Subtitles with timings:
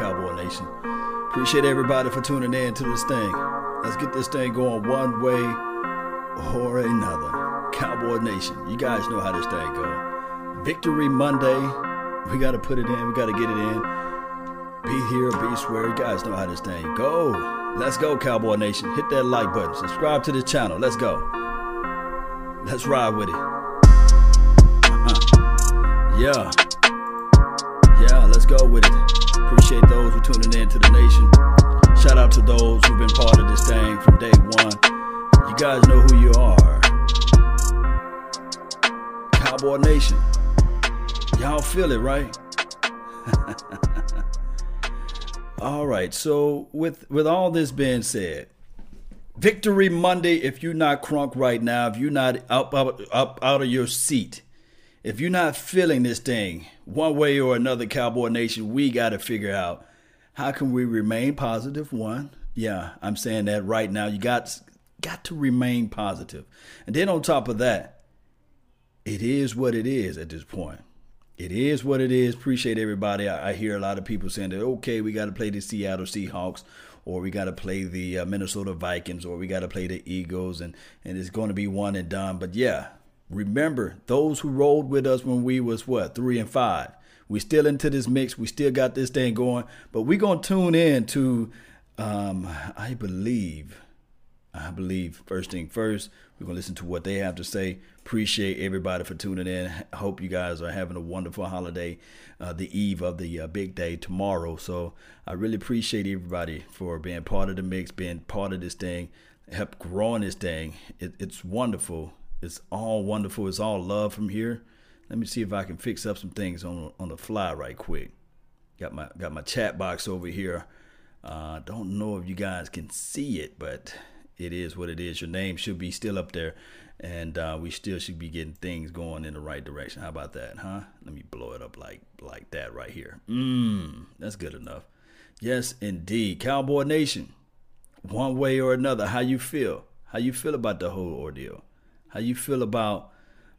[0.00, 0.66] Cowboy Nation.
[1.28, 3.32] Appreciate everybody for tuning in to this thing.
[3.84, 5.42] Let's get this thing going one way
[6.54, 7.68] or another.
[7.74, 10.62] Cowboy Nation, you guys know how this thing go.
[10.64, 11.60] Victory Monday.
[12.30, 13.08] We got to put it in.
[13.08, 13.82] We got to get it in.
[14.84, 15.88] Be here, be square.
[15.88, 17.74] You guys know how this thing go.
[17.76, 18.94] Let's go, Cowboy Nation.
[18.96, 19.74] Hit that like button.
[19.74, 20.78] Subscribe to the channel.
[20.78, 21.16] Let's go.
[22.64, 23.34] Let's ride with it.
[24.88, 26.16] Uh-huh.
[26.18, 26.50] Yeah.
[28.00, 29.29] Yeah, let's go with it.
[29.50, 31.28] Appreciate those who tuning in to the nation.
[32.00, 34.78] Shout out to those who've been part of this thing from day one.
[35.48, 36.80] You guys know who you are.
[39.32, 40.16] Cowboy Nation.
[41.40, 42.38] Y'all feel it, right?
[45.60, 46.14] all right.
[46.14, 48.46] So with with all this being said,
[49.36, 50.36] Victory Monday.
[50.36, 53.88] If you're not crunk right now, if you're not up up up out of your
[53.88, 54.42] seat,
[55.02, 59.18] if you're not feeling this thing one way or another, Cowboy Nation, we got to
[59.18, 59.86] figure out
[60.34, 61.92] how can we remain positive.
[61.92, 64.06] One, yeah, I'm saying that right now.
[64.06, 64.60] You got
[65.00, 66.44] got to remain positive,
[66.86, 68.00] and then on top of that,
[69.04, 70.80] it is what it is at this point.
[71.38, 72.34] It is what it is.
[72.34, 73.26] Appreciate everybody.
[73.26, 75.60] I, I hear a lot of people saying that okay, we got to play the
[75.60, 76.64] Seattle Seahawks
[77.06, 80.02] or we got to play the uh, Minnesota Vikings, or we got to play the
[80.04, 82.38] Eagles, and and it's going to be one and done.
[82.38, 82.88] But yeah,
[83.30, 86.92] remember those who rolled with us when we was what three and five.
[87.28, 88.36] We still into this mix.
[88.36, 91.50] We still got this thing going, but we gonna tune in to,
[91.96, 93.80] um, I believe,
[94.52, 96.10] I believe first thing first.
[96.38, 97.78] We're gonna listen to what they have to say.
[97.98, 99.70] Appreciate everybody for tuning in.
[99.94, 101.98] Hope you guys are having a wonderful holiday,
[102.40, 104.56] uh, the eve of the uh, big day tomorrow.
[104.56, 108.74] So I really appreciate everybody for being part of the mix, being part of this
[108.74, 109.10] thing,
[109.52, 110.74] help growing this thing.
[110.98, 112.14] It, it's wonderful.
[112.42, 113.48] It's all wonderful.
[113.48, 114.62] It's all love from here.
[115.08, 117.76] Let me see if I can fix up some things on on the fly right
[117.76, 118.12] quick.
[118.78, 120.64] Got my got my chat box over here.
[121.22, 123.94] Uh, don't know if you guys can see it, but
[124.38, 125.20] it is what it is.
[125.20, 126.54] Your name should be still up there,
[126.98, 130.00] and uh, we still should be getting things going in the right direction.
[130.00, 130.82] How about that, huh?
[131.04, 133.20] Let me blow it up like like that right here.
[133.28, 134.84] Mmm, that's good enough.
[135.40, 137.34] Yes, indeed, Cowboy Nation.
[138.02, 139.84] One way or another, how you feel?
[140.06, 141.64] How you feel about the whole ordeal?
[142.10, 143.12] How you feel about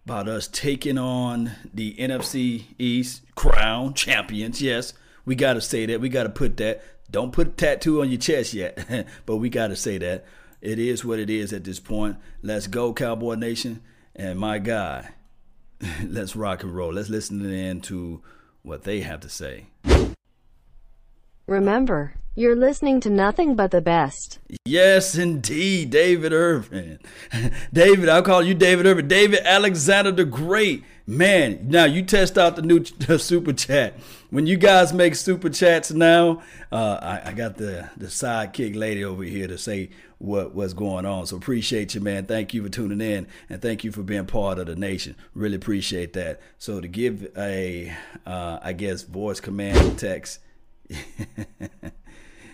[0.06, 4.62] about us taking on the NFC East crown champions?
[4.62, 4.94] Yes,
[5.26, 6.02] we got to say that.
[6.02, 6.84] We got to put that.
[7.10, 10.26] Don't put a tattoo on your chest yet, but we got to say that.
[10.62, 12.18] It is what it is at this point.
[12.42, 13.82] Let's go, Cowboy Nation.
[14.16, 15.08] And my God,
[16.04, 16.94] let's rock and roll.
[16.94, 18.22] Let's listen in to
[18.64, 19.68] what they have to say.
[21.48, 24.40] Remember, you're listening to nothing but the best.
[24.64, 27.00] Yes, indeed, David Irvin.
[27.74, 29.10] David, I'll call you David Irvin.
[29.10, 30.86] David Alexander the Great.
[31.06, 32.86] Man, now you test out the new
[33.18, 34.00] super chat.
[34.30, 36.42] When you guys make super chats now,
[36.72, 41.06] uh, I, I, got the the sidekick lady over here to say what what's going
[41.06, 41.26] on.
[41.26, 42.28] So appreciate you, man.
[42.28, 45.18] Thank you for tuning in and thank you for being part of the nation.
[45.34, 46.40] Really appreciate that.
[46.60, 47.94] So to give a,
[48.26, 50.40] uh, I guess, voice command text.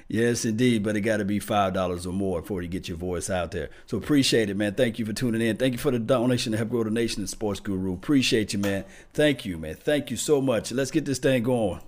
[0.09, 2.97] Yes, indeed, but it got to be five dollars or more before you get your
[2.97, 3.69] voice out there.
[3.87, 4.73] So appreciate it, man.
[4.73, 5.57] Thank you for tuning in.
[5.57, 7.93] Thank you for the donation to help grow the nation and Sports Guru.
[7.93, 8.85] Appreciate you, man.
[9.13, 9.75] Thank you, man.
[9.75, 10.71] Thank you so much.
[10.71, 11.81] Let's get this thing going.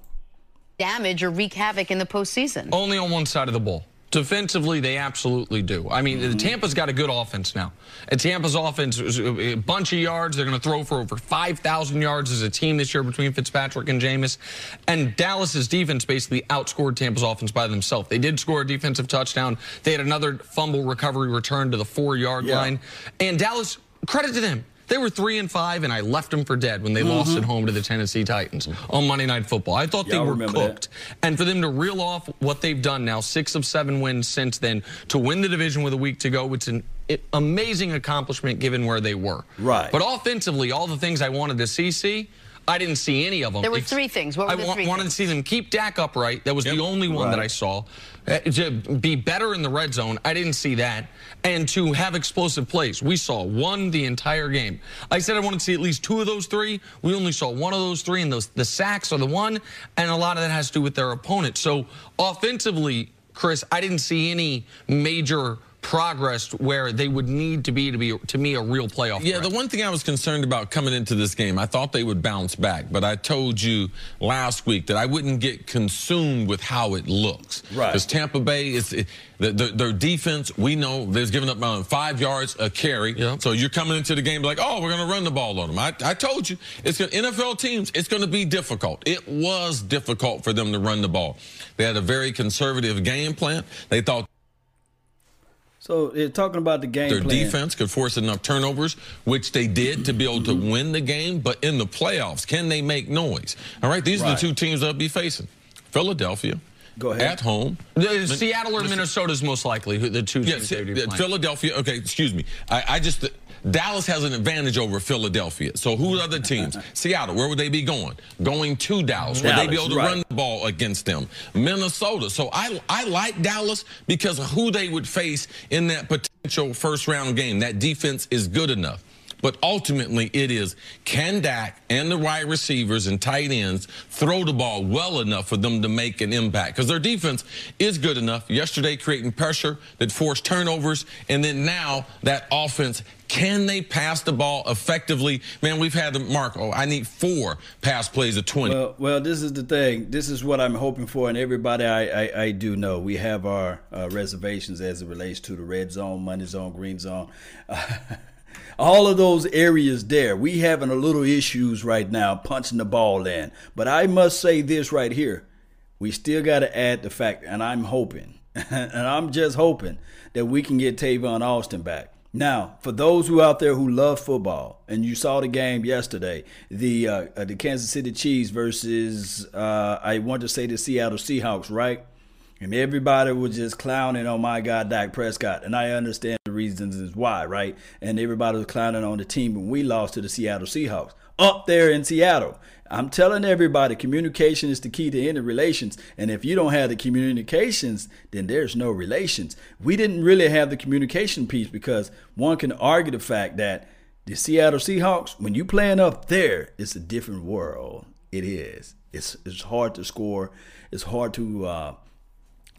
[0.77, 2.69] Damage or wreak havoc in the postseason.
[2.73, 3.85] Only on one side of the ball.
[4.11, 5.87] Defensively, they absolutely do.
[5.89, 6.37] I mean, mm-hmm.
[6.37, 7.71] Tampa's got a good offense now.
[8.07, 10.35] And Tampa's offense is a bunch of yards.
[10.35, 13.87] They're going to throw for over 5,000 yards as a team this year between Fitzpatrick
[13.87, 14.39] and Jameis.
[14.87, 18.09] And Dallas's defense basically outscored Tampa's offense by themselves.
[18.09, 19.59] They did score a defensive touchdown.
[19.83, 22.57] They had another fumble recovery return to the four yard yeah.
[22.57, 22.79] line.
[23.19, 23.77] And Dallas,
[24.07, 24.65] credit to them.
[24.89, 27.09] They were three and five, and I left them for dead when they mm-hmm.
[27.09, 29.75] lost at home to the Tennessee Titans on Monday Night Football.
[29.75, 30.89] I thought they were cooked.
[30.89, 31.27] That.
[31.27, 34.57] And for them to reel off what they've done now, six of seven wins since
[34.57, 36.83] then, to win the division with a week to go, it's an
[37.33, 39.43] amazing accomplishment given where they were.
[39.57, 39.91] Right.
[39.91, 42.29] But offensively, all the things I wanted to see, see.
[42.67, 43.61] I didn't see any of them.
[43.61, 44.37] There were three things.
[44.37, 45.13] What were I the three wanted things?
[45.15, 46.45] to see them keep Dak upright.
[46.45, 46.75] That was yep.
[46.75, 47.35] the only one right.
[47.35, 47.83] that I saw.
[48.27, 51.09] Uh, to be better in the red zone, I didn't see that.
[51.43, 54.79] And to have explosive plays, we saw one the entire game.
[55.09, 56.79] I said I wanted to see at least two of those three.
[57.01, 59.59] We only saw one of those three, and those the sacks are the one,
[59.97, 61.57] and a lot of that has to do with their opponent.
[61.57, 61.85] So
[62.19, 65.57] offensively, Chris, I didn't see any major
[65.89, 69.23] progressed where they would need to be to be to me a real playoff.
[69.23, 69.49] Yeah, threat.
[69.49, 72.21] the one thing I was concerned about coming into this game, I thought they would
[72.21, 73.89] bounce back, but I told you
[74.19, 77.63] last week that I wouldn't get consumed with how it looks.
[77.73, 77.87] Right.
[77.87, 79.07] Because Tampa Bay is it,
[79.39, 80.55] the, the, their defense.
[80.59, 83.17] We know they've given up um, five yards a carry.
[83.17, 83.37] Yeah.
[83.39, 85.69] So you're coming into the game like, oh, we're going to run the ball on
[85.69, 85.79] them.
[85.79, 87.91] I, I told you, it's gonna, NFL teams.
[87.95, 89.01] It's going to be difficult.
[89.07, 91.37] It was difficult for them to run the ball.
[91.77, 93.63] They had a very conservative game plan.
[93.89, 94.29] They thought
[95.89, 97.35] So they're talking about the game their plan.
[97.35, 98.93] defense could force enough turnovers,
[99.23, 101.39] which they did to be able to win the game.
[101.39, 103.55] But in the playoffs, can they make noise?
[103.81, 105.47] All right, these are the two teams they'll be facing:
[105.89, 106.59] Philadelphia,
[106.99, 107.23] Go ahead.
[107.23, 107.75] at home.
[107.95, 111.03] The Seattle or Minnesota is most likely the two Yeah, teams see, they would be
[111.05, 111.09] uh.
[111.15, 111.73] Philadelphia.
[111.77, 112.45] Okay, excuse me.
[112.69, 113.27] I, I just
[113.69, 115.75] Dallas has an advantage over Philadelphia.
[115.75, 116.77] So who are the teams?
[116.93, 117.35] Seattle.
[117.35, 118.15] Where would they be going?
[118.43, 119.41] Going to Dallas.
[119.41, 120.07] Would they be able to right.
[120.07, 121.27] run the ball against them?
[121.53, 122.29] Minnesota.
[122.29, 127.07] So I I like Dallas because of who they would face in that potential first
[127.07, 127.59] round game.
[127.59, 129.03] That defense is good enough.
[129.41, 130.75] But ultimately, it is
[131.05, 135.57] can Dak and the wide receivers and tight ends throw the ball well enough for
[135.57, 136.75] them to make an impact?
[136.75, 137.43] Because their defense
[137.79, 138.49] is good enough.
[138.49, 141.05] Yesterday, creating pressure that forced turnovers.
[141.29, 145.41] And then now, that offense, can they pass the ball effectively?
[145.61, 148.73] Man, we've had the mark, oh, I need four pass plays of 20.
[148.73, 150.09] Well, well, this is the thing.
[150.09, 152.99] This is what I'm hoping for, and everybody I, I, I do know.
[152.99, 156.99] We have our uh, reservations as it relates to the red zone, money zone, green
[156.99, 157.29] zone.
[158.77, 163.27] all of those areas there, we having a little issues right now punching the ball
[163.27, 163.51] in.
[163.75, 165.45] But I must say this right here.
[165.99, 169.97] We still got to add the fact, and I'm hoping, and I'm just hoping
[170.33, 172.13] that we can get Tavon Austin back.
[172.31, 176.43] Now, for those who out there who love football, and you saw the game yesterday,
[176.69, 181.17] the uh, uh, the Kansas City Chiefs versus uh, I want to say the Seattle
[181.17, 182.05] Seahawks, right?
[182.61, 186.97] And everybody was just clowning on my guy Dak Prescott, and I understand the reasons
[186.97, 187.77] is why, right?
[188.01, 191.67] And everybody was clowning on the team when we lost to the Seattle Seahawks up
[191.67, 192.59] there in Seattle.
[192.91, 195.97] I'm telling everybody, communication is the key to any relations.
[196.17, 199.55] And if you don't have the communications, then there's no relations.
[199.79, 203.87] We didn't really have the communication piece because one can argue the fact that
[204.25, 208.05] the Seattle Seahawks, when you playing up there, it's a different world.
[208.31, 208.95] It is.
[209.13, 210.51] It's it's hard to score.
[210.91, 211.95] It's hard to uh,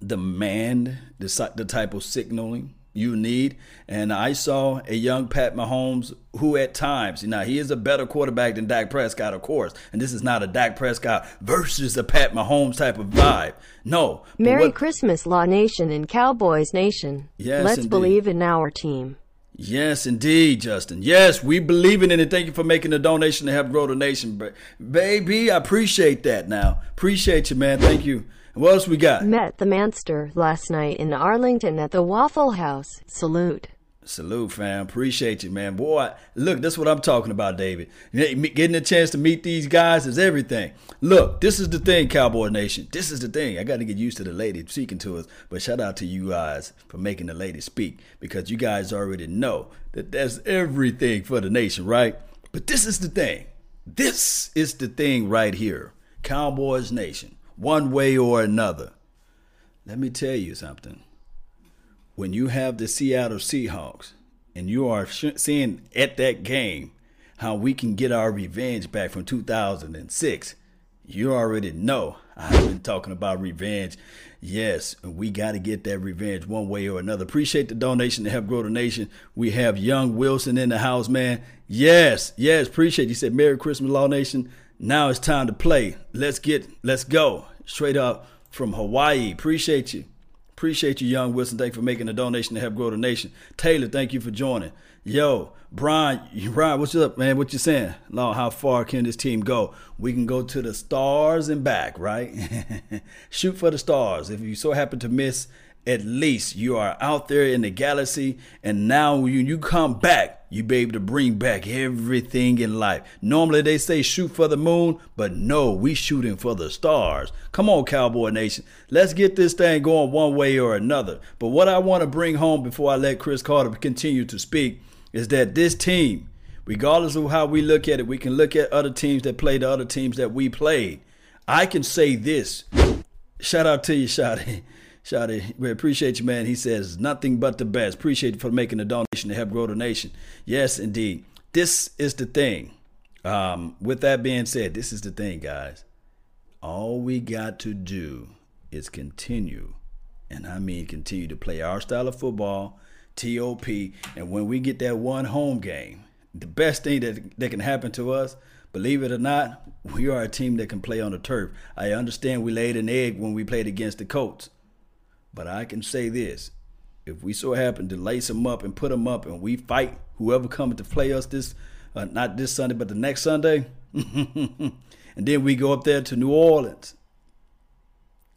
[0.05, 3.56] demand the the type of signaling you need.
[3.87, 8.05] And I saw a young Pat Mahomes who, at times, now he is a better
[8.05, 9.73] quarterback than Dak Prescott, of course.
[9.93, 13.52] And this is not a Dak Prescott versus a Pat Mahomes type of vibe.
[13.85, 14.23] No.
[14.38, 17.29] Merry what- Christmas, Law Nation and Cowboys Nation.
[17.37, 17.91] Yes, Let's indeed.
[17.91, 19.17] believe in our team.
[19.55, 21.02] Yes, indeed, Justin.
[21.02, 23.87] Yes, we believe in it, and thank you for making the donation to help grow
[23.87, 24.38] the nation.
[24.38, 24.52] Ba-
[24.91, 26.81] Baby, I appreciate that now.
[26.93, 27.79] Appreciate you, man.
[27.79, 28.25] Thank you.
[28.55, 29.25] What else we got?
[29.25, 32.88] Met the Manster last night in Arlington at the Waffle House.
[33.06, 33.69] Salute.
[34.02, 34.82] Salute, fam.
[34.82, 35.76] Appreciate you, man.
[35.76, 37.91] Boy, look, that's what I'm talking about, David.
[38.12, 40.73] Getting a chance to meet these guys is everything.
[41.00, 42.88] Look, this is the thing, Cowboy Nation.
[42.91, 43.58] This is the thing.
[43.58, 45.26] I got to get used to the lady speaking to us.
[45.49, 49.29] But shout out to you guys for making the lady speak because you guys already
[49.29, 52.17] know that that's everything for the nation, right?
[52.50, 53.47] But this is the thing.
[53.87, 55.93] This is the thing right here.
[56.23, 58.93] Cowboys Nation, one way or another.
[59.85, 61.03] Let me tell you something
[62.15, 64.12] when you have the Seattle Seahawks
[64.55, 66.93] and you are seeing at that game
[67.39, 70.55] how we can get our revenge back from 2006,
[71.07, 73.97] you already know I've been talking about revenge.
[74.41, 77.25] Yes, we got to get that revenge one way or another.
[77.25, 79.11] Appreciate the donation to help grow the nation.
[79.35, 81.43] We have Young Wilson in the house, man.
[81.69, 83.15] Yes, yes, appreciate you.
[83.15, 84.51] said Merry Christmas, Law Nation.
[84.79, 85.97] Now it's time to play.
[86.12, 87.47] Let's get, let's go.
[87.70, 89.31] Straight up from Hawaii.
[89.31, 90.05] Appreciate you.
[90.50, 91.56] Appreciate you, Young Wilson.
[91.56, 93.30] Thank you for making a donation to help grow the nation.
[93.56, 94.73] Taylor, thank you for joining.
[95.04, 96.21] Yo, Brian,
[96.52, 97.38] Brian, what's up, man?
[97.38, 97.95] What you saying?
[98.11, 99.73] Lord, how far can this team go?
[100.00, 102.35] We can go to the stars and back, right?
[103.30, 104.30] Shoot for the stars.
[104.30, 105.47] If you so happen to miss,
[105.90, 110.44] at least you are out there in the galaxy, and now when you come back,
[110.49, 113.02] you be able to bring back everything in life.
[113.20, 117.32] Normally they say shoot for the moon, but no, we shooting for the stars.
[117.50, 118.64] Come on, Cowboy Nation.
[118.88, 121.20] Let's get this thing going one way or another.
[121.38, 124.80] But what I want to bring home before I let Chris Carter continue to speak
[125.12, 126.28] is that this team,
[126.64, 129.62] regardless of how we look at it, we can look at other teams that played
[129.62, 131.00] the other teams that we played.
[131.49, 132.64] I can say this.
[133.40, 134.62] Shout out to you, Shotty.
[135.04, 136.47] Shotty, we appreciate you, man.
[136.47, 137.97] He says nothing but the best.
[137.97, 140.11] Appreciate you for making a donation to help grow the nation.
[140.45, 141.25] Yes, indeed.
[141.52, 142.73] This is the thing.
[143.25, 145.85] Um, with that being said, this is the thing, guys.
[146.62, 148.28] All we got to do
[148.71, 149.75] is continue,
[150.30, 152.78] and I mean continue to play our style of football,
[153.16, 153.66] TOP.
[154.16, 156.04] And when we get that one home game,
[156.35, 158.37] the best thing that, that can happen to us,
[158.73, 161.50] believe it or not, we are a team that can play on the turf.
[161.76, 164.50] I understand we laid an egg when we played against the Colts.
[165.32, 166.50] But I can say this
[167.06, 169.99] if we so happen to lace them up and put them up and we fight
[170.16, 171.54] whoever comes to play us this,
[171.94, 174.72] uh, not this Sunday, but the next Sunday, and
[175.16, 176.94] then we go up there to New Orleans.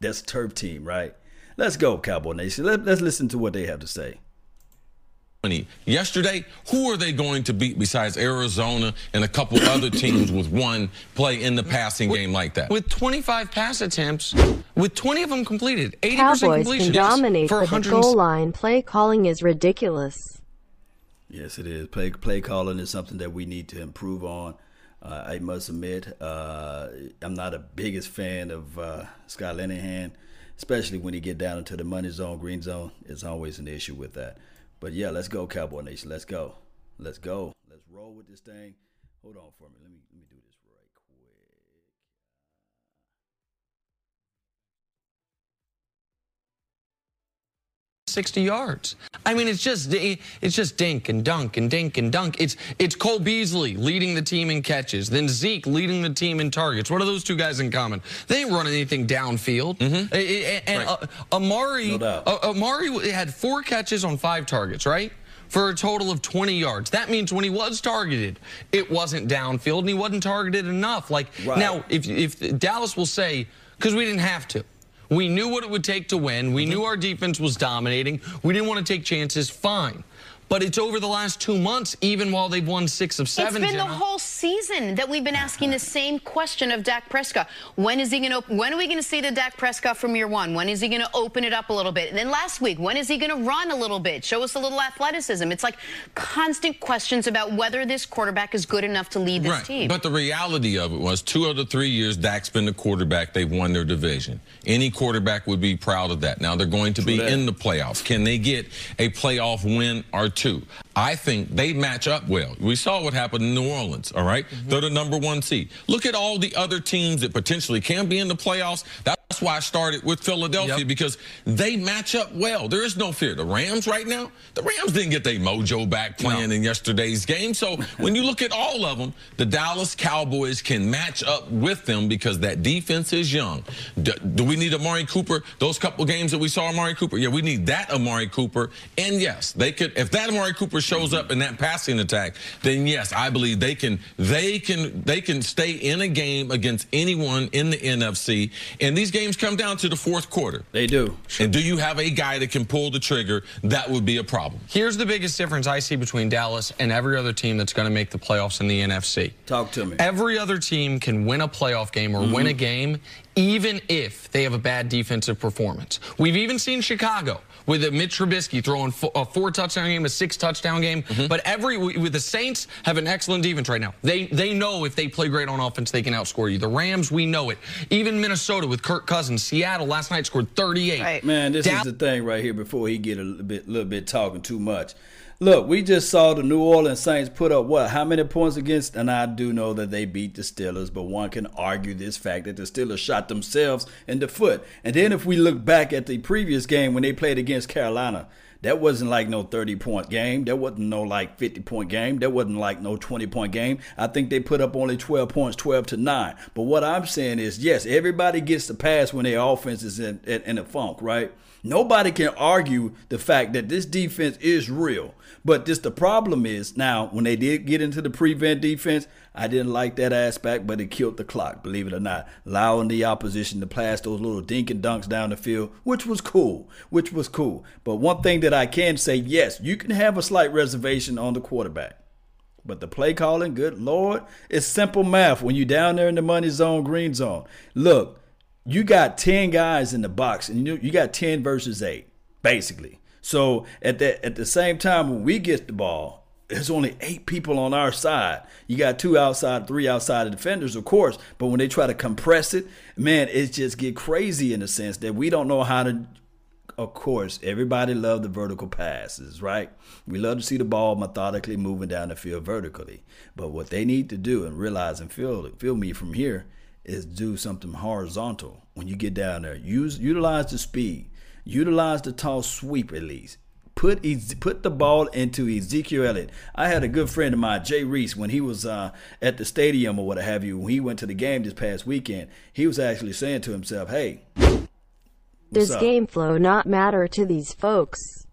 [0.00, 1.14] That's turf team, right?
[1.56, 2.64] Let's go, Cowboy Nation.
[2.64, 4.18] Let, let's listen to what they have to say.
[5.84, 10.48] Yesterday, who are they going to beat besides Arizona and a couple other teams with
[10.48, 12.70] one play in the passing with, game like that?
[12.70, 14.34] With 25 pass attempts,
[14.74, 16.92] with 20 of them completed, 80% Cowboys completion.
[16.92, 20.40] can dominate, for but the goal line play calling is ridiculous.
[21.28, 21.88] Yes, it is.
[21.88, 24.54] Play play calling is something that we need to improve on.
[25.02, 26.88] Uh, I must admit, uh,
[27.20, 30.12] I'm not a biggest fan of uh, Scott Linehan,
[30.56, 32.92] especially when he get down into the money zone, green zone.
[33.04, 34.38] It's always an issue with that.
[34.80, 36.10] But yeah, let's go, Cowboy Nation.
[36.10, 36.56] Let's go.
[36.98, 37.52] Let's go.
[37.70, 38.74] Let's roll with this thing.
[39.22, 39.76] Hold on for me.
[39.82, 39.98] Let me
[48.14, 48.96] 60 yards.
[49.26, 52.40] I mean, it's just it's just dink and dunk and dink and dunk.
[52.40, 56.50] It's it's Cole Beasley leading the team in catches, then Zeke leading the team in
[56.50, 56.90] targets.
[56.90, 58.02] What are those two guys in common?
[58.28, 59.78] They ain't running anything downfield.
[59.78, 60.14] Mm-hmm.
[60.68, 60.88] And right.
[60.88, 65.12] uh, Amari no uh, Amari had four catches on five targets, right?
[65.48, 66.90] For a total of 20 yards.
[66.90, 68.40] That means when he was targeted,
[68.72, 71.10] it wasn't downfield and he wasn't targeted enough.
[71.10, 71.58] Like right.
[71.58, 74.64] now, if if Dallas will say, because we didn't have to.
[75.08, 76.52] We knew what it would take to win.
[76.52, 76.70] We mm-hmm.
[76.70, 78.20] knew our defense was dominating.
[78.42, 79.50] We didn't want to take chances.
[79.50, 80.04] Fine.
[80.48, 83.62] But it's over the last two months, even while they've won six of seven.
[83.62, 83.90] It's been Jenna.
[83.90, 87.48] the whole season that we've been asking the same question of Dak Prescott.
[87.76, 88.54] When is he going to?
[88.54, 90.54] When are we going to see the Dak Prescott from year one?
[90.54, 92.10] When is he going to open it up a little bit?
[92.10, 94.24] And then last week, when is he going to run a little bit?
[94.24, 95.50] Show us a little athleticism.
[95.50, 95.76] It's like
[96.14, 99.64] constant questions about whether this quarterback is good enough to lead this right.
[99.64, 99.88] team.
[99.88, 103.32] But the reality of it was, two of the three years Dak's been the quarterback,
[103.32, 104.40] they've won their division.
[104.66, 106.40] Any quarterback would be proud of that.
[106.40, 108.04] Now they're going to be in the playoffs.
[108.04, 108.66] Can they get
[108.98, 110.62] a playoff win or two?
[110.96, 112.54] I think they match up well.
[112.60, 114.48] We saw what happened in New Orleans, all right?
[114.48, 114.68] mm-hmm.
[114.68, 115.70] They're the number one seed.
[115.88, 118.84] Look at all the other teams that potentially can be in the playoffs.
[119.34, 120.86] That's why I started with Philadelphia yep.
[120.86, 122.68] because they match up well.
[122.68, 123.34] There is no fear.
[123.34, 126.54] The Rams right now, the Rams didn't get their mojo back playing no.
[126.54, 127.52] in yesterday's game.
[127.52, 131.84] So when you look at all of them, the Dallas Cowboys can match up with
[131.84, 133.64] them because that defense is young.
[134.00, 135.42] Do, do we need Amari Cooper?
[135.58, 138.70] Those couple games that we saw Amari Cooper, yeah, we need that Amari Cooper.
[138.96, 142.86] And yes, they could, if that Amari Cooper shows up in that passing attack, then
[142.86, 147.48] yes, I believe they can they can they can stay in a game against anyone
[147.50, 148.52] in the NFC.
[148.80, 150.64] And these games come down to the fourth quarter.
[150.72, 151.16] They do.
[151.40, 153.44] And do you have a guy that can pull the trigger?
[153.62, 154.60] That would be a problem.
[154.68, 157.94] Here's the biggest difference I see between Dallas and every other team that's going to
[157.94, 159.32] make the playoffs in the NFC.
[159.46, 159.96] Talk to me.
[159.98, 162.34] Every other team can win a playoff game or mm-hmm.
[162.34, 163.00] win a game
[163.36, 165.98] even if they have a bad defensive performance.
[166.18, 170.36] We've even seen Chicago with a Mitch Trubisky throwing a four touchdown game, a six
[170.36, 171.02] touchdown game.
[171.02, 171.26] Mm-hmm.
[171.26, 173.94] But every with the Saints have an excellent defense right now.
[174.02, 176.58] They they know if they play great on offense, they can outscore you.
[176.58, 177.58] The Rams, we know it.
[177.90, 181.00] Even Minnesota with Kirk Cousins, Seattle last night scored 38.
[181.00, 181.24] Right.
[181.24, 182.54] Man, this is the thing right here.
[182.54, 184.94] Before he get a little bit, little bit talking too much.
[185.40, 187.90] Look, we just saw the New Orleans Saints put up what?
[187.90, 188.94] How many points against?
[188.94, 192.44] And I do know that they beat the Steelers, but one can argue this fact
[192.44, 194.64] that the Steelers shot themselves in the foot.
[194.84, 198.28] And then if we look back at the previous game when they played against Carolina,
[198.62, 200.44] that wasn't like no 30 point game.
[200.44, 202.20] That wasn't no like 50 point game.
[202.20, 203.80] That wasn't like no 20 point game.
[203.98, 206.36] I think they put up only 12 points, 12 to 9.
[206.54, 210.20] But what I'm saying is, yes, everybody gets the pass when their offense is in,
[210.24, 211.32] in, in a funk, right?
[211.66, 215.14] Nobody can argue the fact that this defense is real.
[215.46, 219.48] But just the problem is now when they did get into the prevent defense, I
[219.48, 223.06] didn't like that aspect, but it killed the clock, believe it or not, allowing the
[223.06, 227.14] opposition to pass those little dink and dunks down the field, which was cool, which
[227.14, 227.64] was cool.
[227.82, 231.32] But one thing that I can say, yes, you can have a slight reservation on
[231.32, 231.98] the quarterback.
[232.66, 236.22] But the play calling, good Lord, it's simple math when you're down there in the
[236.22, 237.44] money zone, green zone.
[237.74, 238.20] Look,
[238.66, 242.08] you got 10 guys in the box and you you got 10 versus 8
[242.42, 246.96] basically so at the at the same time when we get the ball there's only
[247.00, 248.42] eight people on our side.
[248.66, 251.18] You got two outside, three outside defenders, of course.
[251.38, 252.66] But when they try to compress it,
[252.96, 256.06] man, it just get crazy in the sense that we don't know how to.
[256.76, 259.70] Of course, everybody love the vertical passes, right?
[260.08, 263.04] We love to see the ball methodically moving down the field vertically.
[263.36, 266.46] But what they need to do and realize and feel feel me from here
[266.84, 269.56] is do something horizontal when you get down there.
[269.56, 271.10] Use utilize the speed,
[271.44, 273.38] utilize the tall sweep at least.
[273.74, 274.04] Put
[274.40, 276.30] put the ball into Ezekiel Elliott.
[276.54, 279.44] I had a good friend of mine, Jay Reese, when he was uh, at the
[279.44, 280.58] stadium or what have you.
[280.58, 283.90] When he went to the game this past weekend, he was actually saying to himself,
[283.90, 284.22] "Hey,
[285.52, 285.80] does up?
[285.80, 288.23] game flow not matter to these folks?"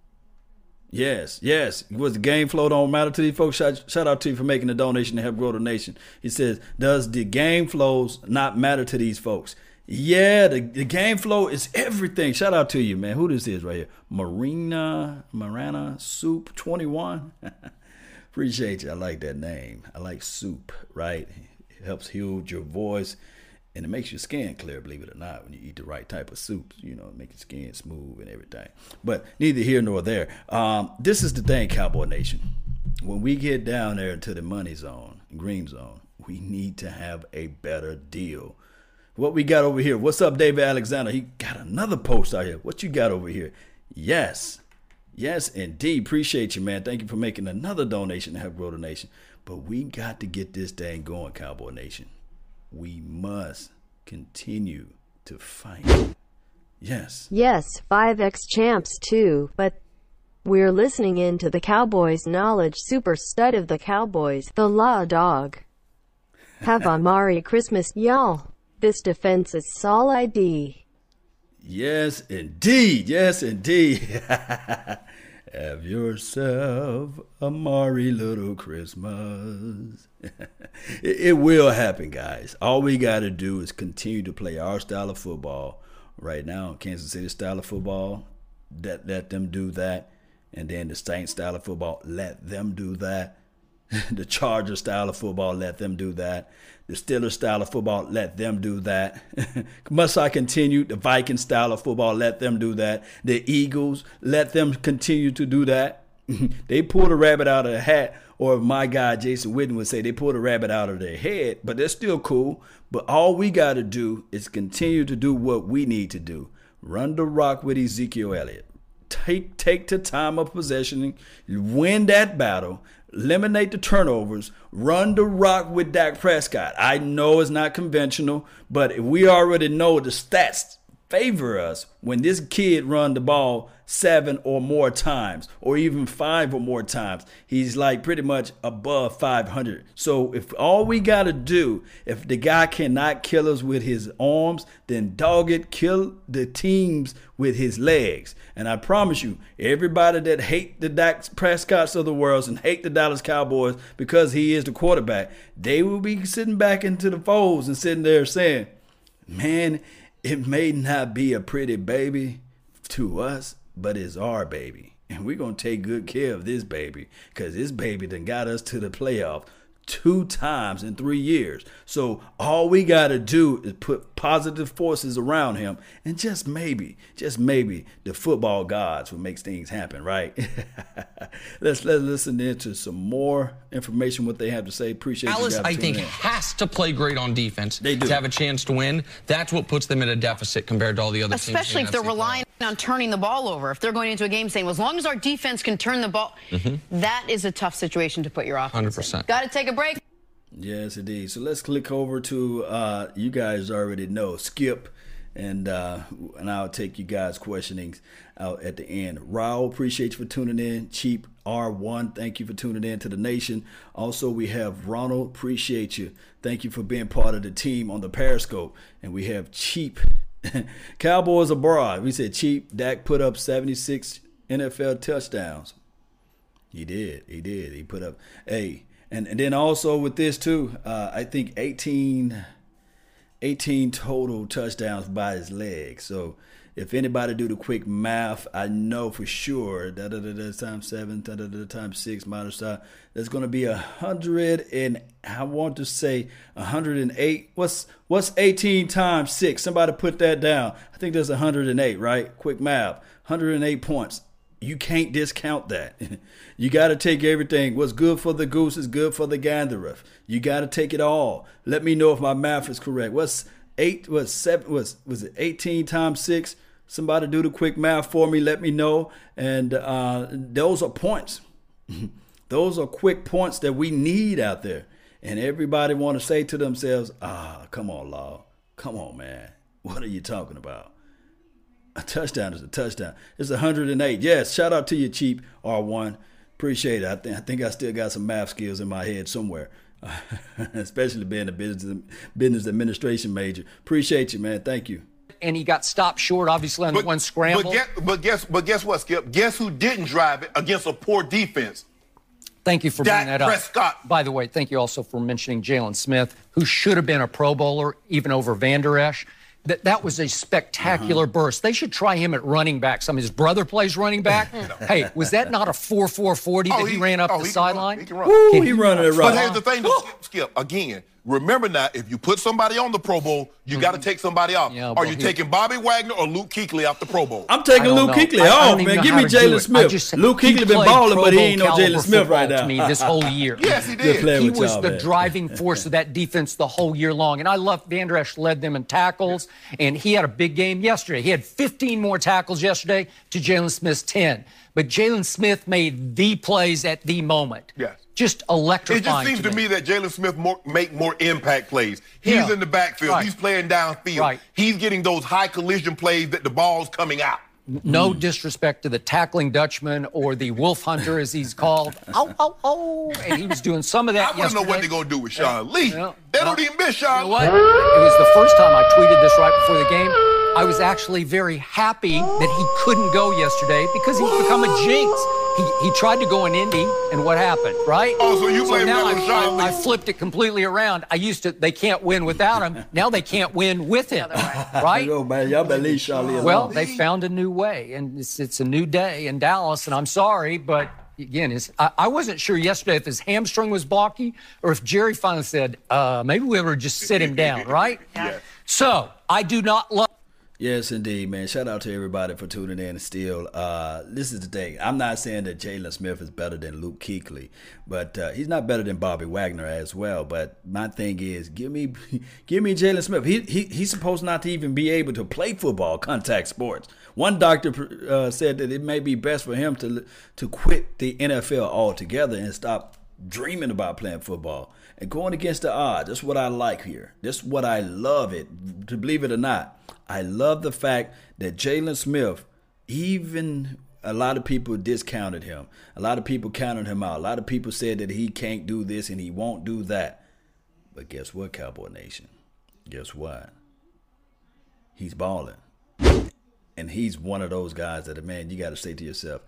[0.92, 1.86] Yes, yes.
[1.90, 3.56] Was the game flow don't matter to these folks?
[3.56, 5.98] Shout, shout out to you for making a donation to help grow the nation.
[6.22, 9.56] He says, does the game flows not matter to these folks?
[9.88, 12.34] Yeah, the, the game flow is everything.
[12.34, 13.16] Shout out to you, man.
[13.16, 13.88] Who this is right here?
[14.10, 17.32] Marina, Marana Soup 21.
[18.32, 18.92] Appreciate you.
[18.92, 19.84] I like that name.
[19.96, 21.28] I like soup, right?
[21.70, 23.16] It helps heal your voice
[23.76, 26.08] and it makes your skin clear, believe it or not, when you eat the right
[26.08, 26.76] type of soups.
[26.80, 28.68] You know, make your skin smooth and everything.
[29.04, 30.28] But neither here nor there.
[30.50, 32.42] Um, this is the thing, Cowboy Nation.
[33.02, 37.26] When we get down there into the money zone, green zone, we need to have
[37.34, 38.56] a better deal.
[39.16, 39.98] What we got over here?
[39.98, 41.12] What's up, David Alexander?
[41.12, 42.58] He got another post out here.
[42.58, 43.54] What you got over here?
[43.94, 44.60] Yes.
[45.16, 46.06] Yes, indeed.
[46.06, 46.84] Appreciate you, man.
[46.84, 49.10] Thank you for making another donation to help grow the nation.
[49.46, 52.08] But we got to get this thing going, Cowboy Nation
[52.72, 53.72] we must
[54.06, 54.88] continue
[55.26, 56.16] to fight.
[56.80, 57.28] Yes.
[57.30, 59.82] Yes, 5X champs too, but
[60.44, 65.60] we're listening in to the Cowboys knowledge super stud of the Cowboys, the Law Dog.
[66.62, 68.52] Have a Merry Christmas, y'all.
[68.80, 70.86] This defense is Sol ID.
[71.64, 73.08] Yes, indeed.
[73.08, 74.24] Yes, indeed.
[75.54, 80.08] Have yourself a merry little Christmas.
[81.04, 82.56] it, will happen, guys.
[82.62, 85.84] All we got to do is continue to play our style of football.
[86.18, 88.28] Right now, Kansas City style of football,
[88.80, 90.12] that let them do that.
[90.54, 93.41] And then the Saints style of football, let them do that.
[94.12, 96.52] the Charger style of football, let them do that.
[96.88, 99.24] The Steelers style of football, let them do that.
[99.90, 100.84] Must I continue?
[100.84, 103.04] The Viking style of football, let them do that.
[103.24, 106.04] The Eagles, let them continue to do that.
[106.68, 110.02] they pulled a rabbit out of the hat, or my guy Jason Witten would say
[110.02, 112.62] they pulled a rabbit out of their head, but they're still cool.
[112.90, 116.50] But all we got to do is continue to do what we need to do.
[116.82, 118.66] Run the rock with Ezekiel Elliott.
[119.10, 121.14] Take take the time of possession,
[121.48, 122.82] win that battle,
[123.14, 126.74] eliminate the turnovers, run the rock with Dak Prescott.
[126.78, 130.78] I know it's not conventional, but we already know the stats
[131.10, 136.54] favor us when this kid run the ball seven or more times or even five
[136.54, 137.26] or more times.
[137.46, 142.38] He's like pretty much above 500 so if all we got to do if the
[142.38, 147.78] guy cannot kill us with his arms then dog it kill the teams with his
[147.78, 148.34] legs.
[148.56, 152.84] And i promise you everybody that hate the Dak Prescotts of the world and hate
[152.84, 157.20] the Dallas Cowboys because he is the quarterback they will be sitting back into the
[157.20, 158.68] folds and sitting there saying
[159.28, 159.82] man
[160.24, 162.40] it may not be a pretty baby
[162.92, 164.96] to us, but it's our baby.
[165.10, 168.48] And we're going to take good care of this baby because this baby done got
[168.48, 169.44] us to the playoff
[169.86, 171.66] two times in three years.
[171.86, 176.98] So all we got to do is put positive forces around him, and just maybe,
[177.16, 180.38] just maybe, the football gods will make things happen, right?
[181.62, 184.92] let's let's listen into some more information what they have to say.
[184.92, 186.04] Appreciate Alice, you I think in.
[186.06, 188.08] has to play great on defense They do.
[188.08, 189.04] to have a chance to win.
[189.28, 191.50] That's what puts them in a deficit compared to all the other teams.
[191.50, 193.72] in Especially if they're relying on turning the ball over.
[193.72, 196.02] If they're going into a game saying, well, as long as our defense can turn
[196.02, 196.36] the ball,
[196.92, 199.28] that is a tough situation to put your offense 100%.
[199.28, 200.00] Got to take a break.
[200.58, 201.32] Yes, indeed.
[201.32, 204.90] So let's click over to uh, you guys already know Skip,
[205.34, 206.02] and uh,
[206.38, 208.02] and I'll take you guys' questionings
[208.38, 209.20] out at the end.
[209.20, 210.90] Raul, appreciate you for tuning in.
[210.90, 213.66] Cheap R1, thank you for tuning in to the nation.
[213.96, 216.12] Also, we have Ronald, appreciate you.
[216.42, 218.76] Thank you for being part of the team on the Periscope.
[219.02, 220.00] And we have Cheap
[221.00, 222.04] Cowboys abroad.
[222.04, 225.74] We said Cheap Dak put up 76 NFL touchdowns.
[226.70, 227.24] He did.
[227.28, 227.74] He did.
[227.74, 232.46] He put up hey, and and then also with this too, uh, I think 18,
[233.42, 236.00] 18 total touchdowns by his leg.
[236.02, 236.38] So
[236.82, 241.22] if anybody do the quick math, I know for sure da da da times seven,
[241.22, 245.76] da da da times six minus that, there's to be a hundred and I want
[245.78, 247.52] to say a hundred and eight.
[247.56, 249.62] What's what's 18 times six?
[249.62, 250.74] Somebody put that down.
[250.94, 252.36] I think there's a hundred and eight, right?
[252.38, 252.96] Quick math,
[253.28, 254.22] 108 points
[254.64, 255.96] you can't discount that.
[256.58, 257.76] you got to take everything.
[257.76, 259.96] What's good for the goose is good for the gander.
[260.28, 261.48] You got to take it all.
[261.66, 263.12] Let me know if my math is correct.
[263.12, 263.46] What's
[263.80, 264.08] eight?
[264.08, 264.72] What's seven?
[264.72, 266.56] Was was it eighteen times six?
[266.92, 268.42] Somebody do the quick math for me.
[268.42, 269.14] Let me know.
[269.38, 271.40] And uh, those are points.
[272.50, 274.88] those are quick points that we need out there.
[275.24, 278.44] And everybody want to say to themselves, "Ah, come on, law.
[278.76, 279.54] Come on, man.
[279.84, 280.92] What are you talking about?"
[281.96, 283.16] A touchdown is a touchdown.
[283.38, 284.20] It's 108.
[284.20, 286.18] Yes, shout out to you, cheap R1.
[286.58, 287.10] Appreciate it.
[287.10, 289.70] I, th- I think I still got some math skills in my head somewhere,
[290.74, 292.02] especially being a business
[292.36, 293.64] business administration major.
[293.80, 294.60] Appreciate you, man.
[294.60, 295.04] Thank you.
[295.42, 297.64] And he got stopped short, obviously, on the one scramble.
[297.64, 299.32] But guess, but guess, but guess what, Skip?
[299.32, 301.86] Guess who didn't drive it against a poor defense?
[302.64, 303.50] Thank you for Dak bringing that up.
[303.50, 304.08] Prescott.
[304.08, 307.28] By the way, thank you also for mentioning Jaylon Smith, who should have been a
[307.28, 309.26] Pro Bowler even over Vander Esch.
[309.66, 311.32] That, that was a spectacular Uh-huh.
[311.32, 311.62] burst.
[311.64, 313.02] They should try him at running back.
[313.04, 314.52] Some of his brother plays running back.
[314.88, 317.40] hey, was that not a 4 4 40 Oh, that he, ran up oh, the
[317.40, 318.00] he can sideline?
[318.00, 318.28] He can run.
[318.30, 319.18] Woo, Can he he running it run?
[319.18, 319.40] But right.
[319.42, 320.52] here's the thing, though, Skip, Skip.
[320.56, 324.20] Again, remember now, if you put somebody on the Pro Bowl, you got to take
[324.20, 324.70] somebody off.
[324.70, 324.78] Mm-hmm.
[324.78, 327.46] Yeah, Are you he- taking Bobby Wagner or Luke Kuechly off the Pro Bowl?
[327.48, 328.14] I'm taking Luke know.
[328.14, 329.02] Kuechly I- I off, man.
[329.04, 329.92] Give me Jaylon Smith.
[329.92, 332.50] just- Luke he Kuechly been played balling, Pro but he ain't no Jaylon Smith right
[332.50, 332.62] now.
[332.62, 333.58] To me, this whole year.
[333.72, 334.42] Yes, he did.
[334.42, 335.00] he was the man.
[335.00, 337.40] driving force of that defense the whole year long.
[337.40, 339.48] And I love Vander Esch led them in tackles,
[339.80, 341.22] and he had a big game yesterday.
[341.22, 344.44] He had 15 more tackles yesterday to Jaylon Smith's 10.
[344.74, 347.74] But Jaylon Smith made the plays at the moment.
[347.76, 347.98] Yes.
[348.16, 349.04] Just electrifying.
[349.04, 352.02] It just seems to me that Jaylon Smith more, make more impact plays.
[352.20, 352.52] He's Yeah.
[352.52, 353.12] in the backfield.
[353.12, 353.24] Right.
[353.24, 354.20] He's playing downfield.
[354.20, 354.40] Right.
[354.54, 357.40] He's getting those high collision plays that the ball's coming out.
[357.84, 361.96] No disrespect to the tackling Dutchman or the wolf hunter, as he's called.
[362.14, 363.12] oh, oh, oh.
[363.26, 364.36] And he was doing some of that.
[364.36, 365.92] I want to know what they're going to do with Sean Lee.
[365.92, 366.12] Yeah.
[366.34, 367.46] They don't even miss You Sean know what?
[367.46, 370.12] It was the first time I tweeted this right before the game.
[370.58, 375.14] I was actually very happy that he couldn't go yesterday because he's become a jinx.
[375.58, 378.16] He, he tried to go in Indy, and what happened, right?
[378.20, 381.06] Oh, so you blame now that I, on I, I flipped it completely around.
[381.12, 382.86] I used to, they can't win without him.
[382.94, 384.30] Now they can't win with him,
[384.74, 385.06] right?
[385.06, 386.46] Yo, man, y'all better leave Charlie alone.
[386.46, 389.88] Well, they found a new way, and it's, it's a new day in Dallas.
[389.88, 393.86] And I'm sorry, but again, his, I, I wasn't sure yesterday if his hamstring was
[393.86, 398.00] balky or if Jerry finally said, uh, maybe we ever just sit him down, right?
[398.16, 398.40] Yeah.
[398.66, 400.08] So I do not love.
[400.62, 401.48] Yes, indeed, man.
[401.48, 403.00] Shout out to everybody for tuning in.
[403.00, 404.78] Still, uh, this is the thing.
[404.80, 407.50] I'm not saying that Jaylon Smith is better than Luke Kuechly,
[407.88, 410.24] but uh, he's not better than Bobby Wagner as well.
[410.24, 411.94] But my thing is, give me,
[412.46, 413.26] give me Jaylon Smith.
[413.26, 416.88] He, he he's supposed not to even be able to play football, contact sports.
[417.16, 421.16] One doctor uh, said that it may be best for him to to quit the
[421.16, 422.98] NFL altogether and stop
[423.28, 426.08] dreaming about playing football and going against the odds.
[426.08, 427.14] That's what I like here.
[427.22, 428.48] That's what I love it.
[428.88, 432.46] To believe it or not, I love the fact that Jaylon Smith,
[432.88, 435.68] even a lot of people discounted him.
[435.96, 437.20] A lot of people counted him out.
[437.20, 440.26] A lot of people said that he can't do this and he won't do that.
[440.94, 442.28] But guess what, Cowboy Nation?
[442.90, 443.54] Guess what?
[444.96, 445.56] He's balling.
[446.78, 449.42] And he's one of those guys that, a man, you got to say to yourself,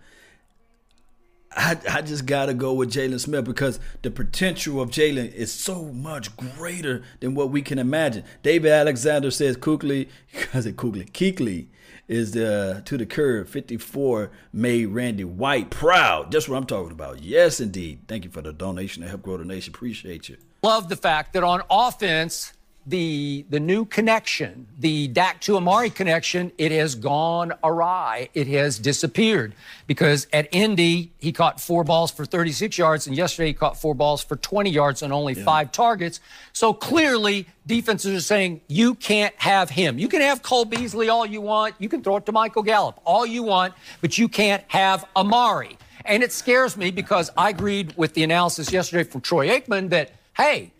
[1.56, 5.52] I, I just got to go with Jaylon Smith because the potential of Jaylon is
[5.52, 8.24] so much greater than what we can imagine.
[8.42, 11.66] David Alexander says Kuechly, because it Kuechly, Kuechly
[12.08, 16.30] is the to the curve 54 made Randy White proud.
[16.30, 17.22] That's what I'm talking about.
[17.22, 18.00] Yes, indeed.
[18.08, 19.72] Thank you for the donation to help grow the nation.
[19.74, 20.36] Appreciate you.
[20.62, 22.52] love the fact that on offense,
[22.86, 28.28] the the new connection, the Dak to Amari connection, it has gone awry.
[28.34, 29.54] It has disappeared
[29.86, 33.94] because at Indy he caught four balls for 36 yards, and yesterday he caught four
[33.94, 36.20] balls for 20 yards on only five targets.
[36.52, 39.98] So clearly, defenses are saying you can't have him.
[39.98, 41.74] You can have Cole Beasley all you want.
[41.78, 45.78] You can throw it to Michael Gallup all you want, but you can't have Amari.
[46.04, 50.12] And it scares me because I agreed with the analysis yesterday from Troy Aikman that
[50.36, 50.73] hey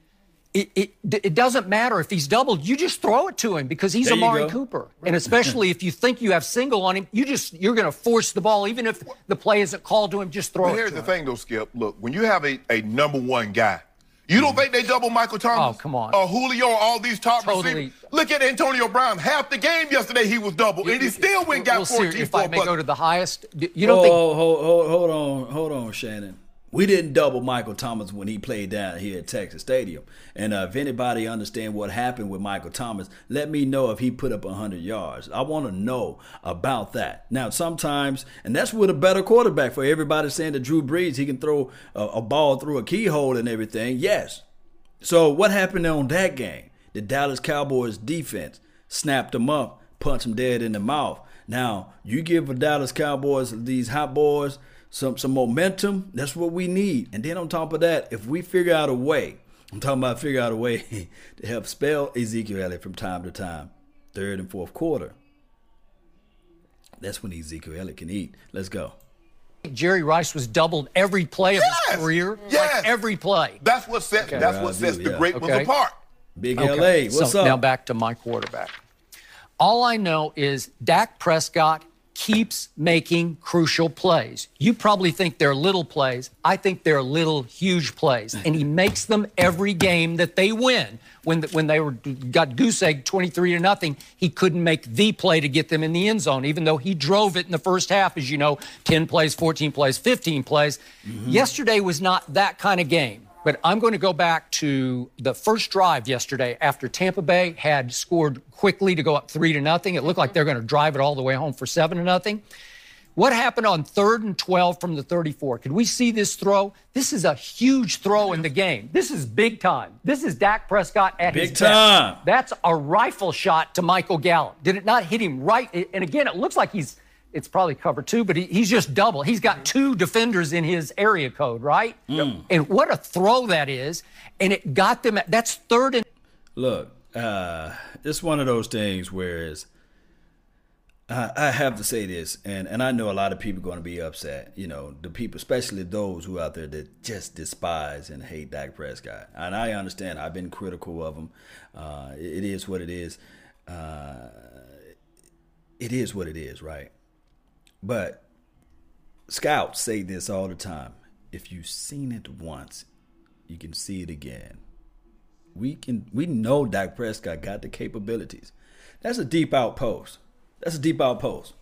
[0.54, 2.64] it, it, it doesn't matter if he's doubled.
[2.64, 4.50] You just throw it to him because he's There you Amari go.
[4.50, 4.88] Cooper.
[5.02, 7.92] And especially if you think you have single on him, you just you're going to
[7.92, 10.30] force the ball, even if the play isn't called to him.
[10.30, 10.68] Just throw it.
[10.68, 10.76] But it.
[10.76, 11.06] here's to the him.
[11.06, 11.70] thing, though, Skip.
[11.74, 13.82] Look, when you have a, a number one guy,
[14.28, 14.58] you don't hmm.
[14.58, 15.76] think they double Michael Thomas?
[15.76, 16.14] Oh, come on.
[16.14, 17.74] Or Julio, or all these top Totally.
[17.74, 17.92] receivers.
[18.12, 19.18] Look at Antonio Brown.
[19.18, 21.96] Half the game yesterday he was double, and he still went and got We'll see
[21.96, 23.46] 14 if for I a may go to the highest.
[23.58, 26.38] You don't oh, think hold, hold, hold on, hold on, Shannon.
[26.74, 30.02] We didn't double Michael Thomas when he played down here at Texas Stadium.
[30.34, 34.10] And uh, if anybody understand what happened with Michael Thomas, let me know if he
[34.10, 35.30] put up 100 yards.
[35.30, 37.26] I want to know about that.
[37.30, 41.26] Now, sometimes, and that's with a better quarterback for everybody saying that Drew Brees, he
[41.26, 43.98] can throw a, a ball through a keyhole and everything.
[43.98, 44.42] Yes.
[45.00, 46.70] So what happened on that game?
[46.92, 48.58] The Dallas Cowboys defense
[48.88, 51.20] snapped them up, punched them dead in the mouth.
[51.46, 54.58] Now you give the Dallas Cowboys these hot boys
[54.94, 56.10] some some momentum.
[56.14, 57.08] That's what we need.
[57.12, 59.38] And then on top of that, if we figure out a way,
[59.72, 63.32] I'm talking about figure out a way to help spell Ezekiel Elliott from time to
[63.32, 63.70] time,
[64.12, 65.12] third and fourth quarter.
[67.00, 68.36] That's when Ezekiel Elliott can eat.
[68.52, 68.92] Let's go.
[69.72, 72.38] Jerry Rice was doubled every play of his career?
[72.48, 72.74] Yes!
[72.74, 73.58] Like every play.
[73.62, 75.18] That's what sets, that's what sets do, the yeah.
[75.18, 75.90] great ones apart.
[76.38, 77.12] Big Okay, LA.
[77.12, 77.46] What's so up?
[77.46, 78.70] Now back to my quarterback.
[79.58, 81.82] all I know is Dak Prescott
[82.14, 84.48] keeps making crucial plays.
[84.58, 86.30] You probably think they're little plays.
[86.44, 91.00] I think they're little huge plays, and he makes them every game that they win.
[91.24, 95.12] When the, when they were got goose egg 23 to nothing, he couldn't make the
[95.12, 97.58] play to get them in the end zone, even though he drove it in the
[97.58, 98.16] first half.
[98.16, 100.78] As you know, 10 plays, 14 plays, 15 plays.
[101.06, 101.30] Mm-hmm.
[101.30, 103.23] Yesterday was not that kind of game.
[103.44, 107.92] But I'm going to go back to the first drive yesterday after Tampa Bay had
[107.92, 109.94] scored quickly to go up three to nothing.
[109.96, 112.04] It looked like they're going to drive it all the way home for seven to
[112.04, 112.42] nothing.
[113.14, 115.58] What happened on third and 12 from the 34?
[115.58, 116.72] Could we see this throw?
[116.94, 118.90] This is a huge throw in the game.
[118.92, 120.00] This is big time.
[120.02, 122.14] This is Dak Prescott at big his time.
[122.14, 122.26] Best.
[122.26, 124.60] That's a rifle shot to Michael Gallup.
[124.64, 125.72] Did it not hit him right?
[125.92, 126.96] And again, it looks like he's
[127.34, 129.22] it's probably cover two, but he, he's just double.
[129.22, 131.96] He's got two defenders in his area code, right?
[132.08, 132.44] Mm.
[132.48, 134.02] And what a throw that is.
[134.40, 136.06] And it got them, at, that's third and.
[136.54, 139.52] Look, uh, it's one of those things where
[141.08, 143.64] uh, I have to say this, and, and I know a lot of people are
[143.64, 144.52] going to be upset.
[144.54, 148.76] You know, the people, especially those who out there that just despise and hate Dak
[148.76, 149.28] Prescott.
[149.34, 150.18] And I understand.
[150.18, 151.30] I've been critical of him.
[151.74, 153.18] Uh, it, it is what it is.
[153.66, 154.28] Uh,
[155.80, 156.92] it is what it is, right?
[157.84, 158.24] But
[159.28, 160.94] scouts say this all the time.
[161.30, 162.86] If you've seen it once,
[163.46, 164.58] you can see it again.
[165.54, 168.52] We can we know Dak Prescott got the capabilities.
[169.02, 170.18] That's a deep out post.
[170.60, 171.52] That's a deep out post.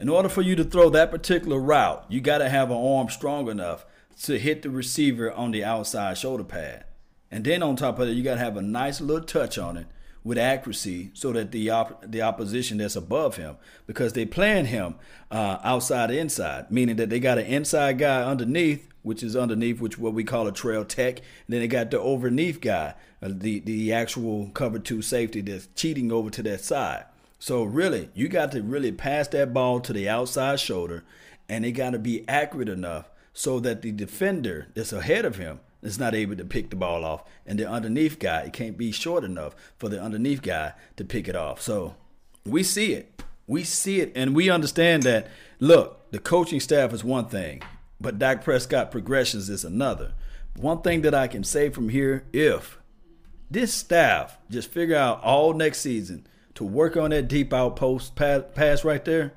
[0.00, 3.10] In order for you to throw that particular route, you got to have an arm
[3.10, 3.84] strong enough
[4.22, 6.84] to hit the receiver on the outside shoulder pad.
[7.30, 9.76] And then on top of it, you got to have a nice little touch on
[9.76, 9.86] it
[10.24, 14.94] with accuracy so that the op- the opposition that's above him because they plan him
[15.30, 19.98] uh, outside inside, meaning that they got an inside guy underneath, which is underneath, which
[19.98, 23.60] what we call a trail tech, and then they got the overneath guy, uh, the
[23.60, 27.04] the actual cover two safety that's cheating over to that side.
[27.38, 31.04] So really, you got to really pass that ball to the outside shoulder,
[31.48, 35.60] and it got to be accurate enough so that the defender that's ahead of him
[35.82, 37.24] is not able to pick the ball off.
[37.46, 41.28] And the underneath guy, it can't be short enough for the underneath guy to pick
[41.28, 41.60] it off.
[41.60, 41.94] So
[42.44, 43.22] we see it.
[43.46, 44.12] We see it.
[44.14, 45.28] And we understand that,
[45.60, 47.62] look, the coaching staff is one thing,
[48.00, 50.12] but Dak Prescott progressions is another.
[50.56, 52.78] One thing that I can say from here, if
[53.50, 58.16] this staff just figure out all next season to work on that deep out outpost
[58.16, 59.34] pass right there,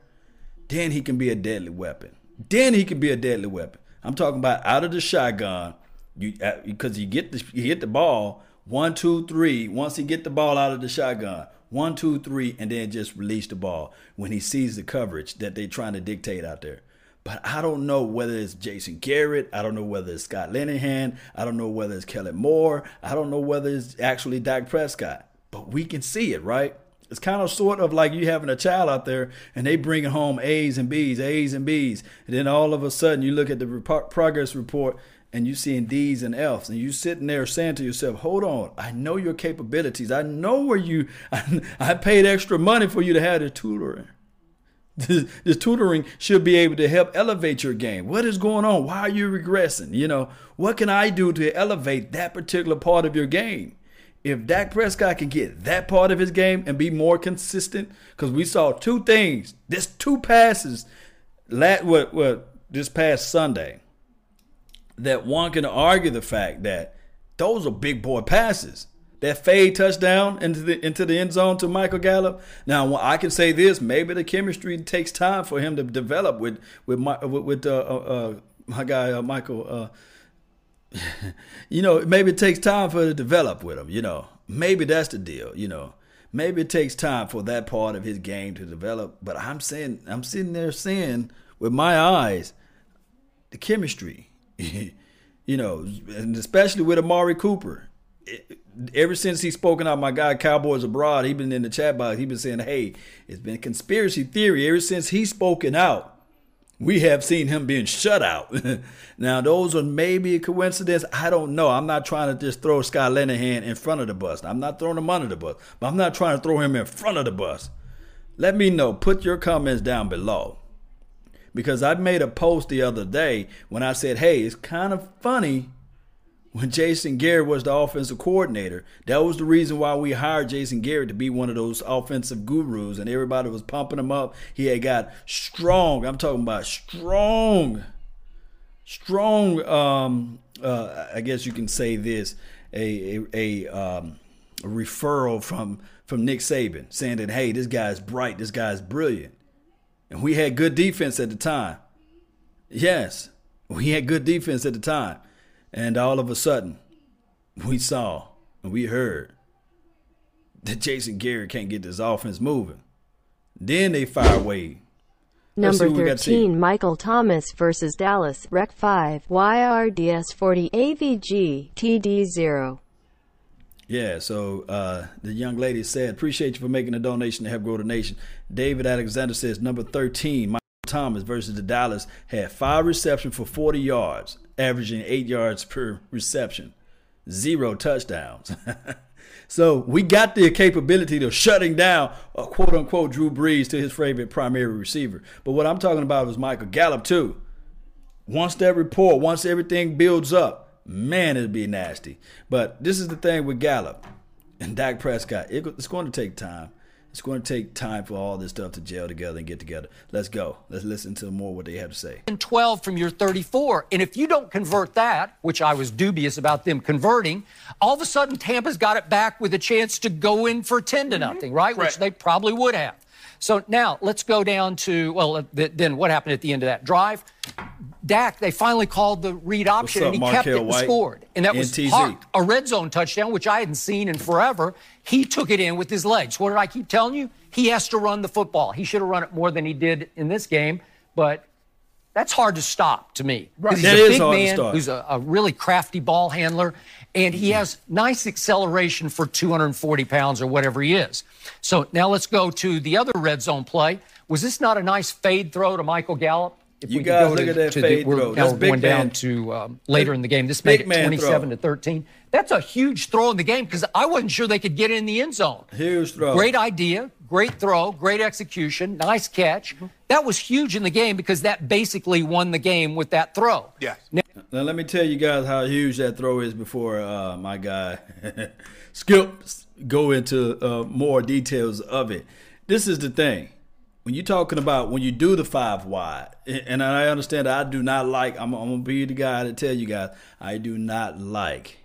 [0.68, 2.16] then he can be a deadly weapon.
[2.50, 3.80] Then he can be a deadly weapon.
[4.04, 5.76] I'm talking about out of the shotgun
[6.18, 6.34] you
[6.66, 9.68] because uh, you get the you get the ball one two three.
[9.68, 13.16] Once he get the ball out of the shotgun, one two three, and then just
[13.16, 16.82] release the ball when he sees the coverage that they're trying to dictate out there.
[17.24, 19.50] But I don't know whether it's Jason Garrett.
[19.54, 21.18] I don't know whether it's Scott Linehan.
[21.36, 22.84] I don't know whether it's Kellen Moore.
[23.04, 25.28] I don't know whether it's actually Dak Prescott.
[25.52, 26.76] But we can see it, right?
[27.12, 30.12] It's kind of sort of like you having a child out there and they bringing
[30.12, 32.04] home A's and B's, A's and B's.
[32.26, 33.68] And then all of a sudden you look at the
[34.10, 34.96] progress report
[35.34, 38.72] and you seeing D's and F's, and you sitting there saying to yourself, "Hold on,
[38.78, 40.12] I know your capabilities.
[40.12, 41.08] I know where you.
[41.32, 44.08] I, I paid extra money for you to have the tutoring.
[44.98, 48.08] This, this, tutoring should be able to help elevate your game.
[48.08, 48.86] What is going on?
[48.86, 49.94] Why are you regressing?
[49.94, 53.78] You know, what can I do to elevate that particular part of your game?
[54.24, 58.32] If Dak Prescott can get that part of his game and be more consistent, because
[58.32, 59.56] we saw two things.
[59.70, 60.86] This two passes,
[61.50, 63.80] lat what what this past Sunday
[65.04, 66.96] that one can argue the fact that
[67.38, 68.88] those are big boy passes.
[69.22, 72.42] That fade touchdown into the into the end zone to Michael Gallup.
[72.66, 76.60] Now I can say this: maybe the chemistry takes time for him to develop with
[76.88, 78.36] with my, with, uh, uh, uh
[78.66, 79.92] my guy uh, Michael.
[80.94, 81.00] Uh,
[81.70, 83.92] you know, maybe it takes time for it to develop with him.
[83.92, 85.56] You know, maybe that's the deal.
[85.56, 85.94] You know,
[86.34, 89.18] maybe it takes time for that part of his game to develop.
[89.22, 92.54] But I'm saying, I'm sitting there saying with my eyes
[93.52, 94.31] the chemistry
[95.46, 97.88] you know, and especially with Amari Cooper.
[98.94, 102.18] Ever since he's spoken out, my guy Cowboys Abroad, he been in the chat box.
[102.18, 102.94] He been saying, "Hey,
[103.28, 106.20] it's been conspiracy theory ever since he's spoken out."
[106.80, 108.56] We have seen him being shut out.
[109.18, 111.06] now, those are maybe a coincidence.
[111.14, 111.70] I don't know.
[111.70, 114.44] I'm not trying to just throw Scott Linehan in front of the bus.
[114.44, 116.86] I'm not throwing him under the bus, but I'm not trying to throw him in
[116.86, 117.70] front of the bus.
[118.38, 118.94] Let me know.
[118.94, 120.61] Put your comments down below
[121.54, 125.10] because I made a post the other day when I said, hey, it's kind of
[125.20, 125.70] funny
[126.54, 128.84] when Jason Garrett was the offensive coordinator.
[129.06, 132.46] That was the reason why we hired Jason Garrett to be one of those offensive
[132.46, 134.36] gurus, and everybody was pumping him up.
[134.54, 136.06] He had got strong.
[136.06, 137.84] I'm talking about strong,
[138.86, 139.66] strong.
[139.66, 142.36] Um, uh, I guess you can say this:
[142.74, 144.20] a a, a, um,
[144.64, 149.34] a referral from from Nick Saban saying that, hey, this guy's bright, this guy's brilliant.
[150.12, 151.78] And we had good defense at the time.
[152.70, 153.30] Yes,
[153.70, 155.20] we had good defense at the time.
[155.74, 156.80] And all of a sudden,
[157.66, 158.28] we saw
[158.62, 159.32] and we heard
[160.64, 162.84] that Jason Garrett can't get this offense moving.
[163.58, 164.80] Then they fire Wade.
[165.56, 166.32] Number what we got to see.
[166.32, 168.48] 13, Michael Thomas versus Dallas.
[168.50, 172.80] Rec 5, YRDS 40, AVG, TD0.
[173.92, 177.64] Yeah, so uh, the young lady said, appreciate you for making a donation to help
[177.64, 178.16] grow the nation.
[178.50, 183.82] David Alexander says, number 13, Michael Thomas versus the Dallas had five receptions for 40
[183.82, 186.74] yards, averaging eight yards per reception,
[187.30, 188.56] zero touchdowns.
[189.50, 193.92] so we got the capability of shutting down, uh, quote unquote, Drew Brees to his
[193.92, 195.22] favorite primary receiver.
[195.44, 197.42] But what I'm talking about is Michael Gallup, too.
[198.26, 202.20] Once that report, once everything builds up, man, it'd be nasty.
[202.50, 204.06] But this is the thing with Gallup
[204.60, 205.52] and Dak Prescott.
[205.52, 206.70] It, it's going to take time.
[207.12, 209.90] It's going to take time for all this stuff to gel together and get together.
[210.14, 210.58] Let's go.
[210.70, 212.22] Let's listen to more what they have to say.
[212.26, 213.88] and 12 from your 34.
[213.92, 217.44] And if you don't convert that, which I was dubious about them converting,
[217.82, 220.82] all of a sudden Tampa's got it back with a chance to go in for
[220.82, 221.34] 10 to mm-hmm.
[221.34, 221.76] nothing, right?
[221.76, 221.88] right?
[221.88, 222.96] Which they probably would have.
[223.40, 226.68] So now let's go down to, well, th- then what happened at the end of
[226.68, 227.26] that drive?
[228.04, 230.84] Dak, they finally called the read option up, and he kept it and White?
[230.86, 231.26] scored.
[231.36, 232.18] And that was hard.
[232.34, 234.74] a red zone touchdown, which I hadn't seen in forever.
[235.04, 236.40] He took it in with his legs.
[236.40, 237.30] What did I keep telling you?
[237.52, 238.72] He has to run the football.
[238.72, 240.82] He should have run it more than he did in this game,
[241.16, 241.46] but
[242.14, 243.50] that's hard to stop to me.
[243.62, 246.74] 'Cause He's That a big man who's a, a really crafty ball handler,
[247.14, 251.24] and he has nice acceleration for 240 pounds or whatever he is.
[251.62, 254.00] So now let's go to the other red zone play.
[254.28, 256.58] Was this not a nice fade throw to Michael Gallup?
[256.82, 258.34] If You could guys go look to- at that to the- fade we're throw.
[258.34, 259.10] That's we're big going down man.
[259.12, 260.48] to um, later in the game.
[260.48, 261.56] This Big made it 27 throw.
[261.56, 262.06] to 13.
[262.32, 265.06] That's a huge throw in the game because I wasn't sure they could get in
[265.06, 265.66] the end zone.
[265.74, 266.34] Huge throw.
[266.34, 269.76] Great idea, great throw, great execution, nice catch.
[270.08, 273.72] That was huge in the game because that basically won the game with that throw.
[273.80, 274.00] Yes.
[274.12, 277.58] Now, Now let me tell you guys how huge that throw is before uh, my
[277.58, 278.00] guy
[278.94, 279.44] Skip
[279.88, 282.26] go into uh, more details of it.
[282.68, 283.50] This is the thing.
[284.04, 287.84] When you're talking about when you do the five wide, and I understand I do
[287.84, 288.40] not like.
[288.40, 290.10] I'm, I'm gonna be the guy to tell you guys
[290.40, 291.78] I do not like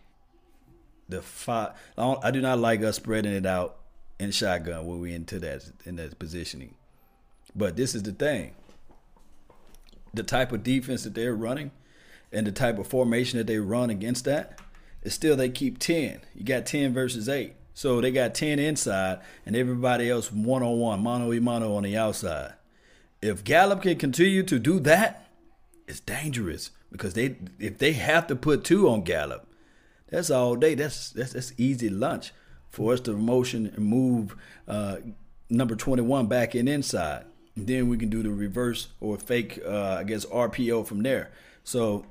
[1.08, 1.72] the five.
[1.98, 3.76] I, I do not like us spreading it out
[4.18, 6.74] in shotgun when we into that in that positioning.
[7.54, 8.54] But this is the thing
[10.16, 11.70] the type of defense that they're running
[12.32, 14.60] and the type of formation that they run against that,
[15.02, 16.20] is still they keep 10.
[16.34, 17.54] You got 10 versus 8.
[17.76, 21.82] So they got 10 inside and everybody else one on one, mano y mano on
[21.82, 22.54] the outside.
[23.20, 25.28] If Gallup can continue to do that,
[25.86, 29.46] it's dangerous because they if they have to put two on Gallup,
[30.08, 30.74] that's all day.
[30.74, 32.32] That's that's, that's easy lunch
[32.70, 34.34] for us to motion and move
[34.66, 34.96] uh,
[35.50, 37.26] number 21 back in inside.
[37.56, 41.30] And then we can do the reverse or fake, uh, I guess, RPO from there.
[41.62, 42.06] So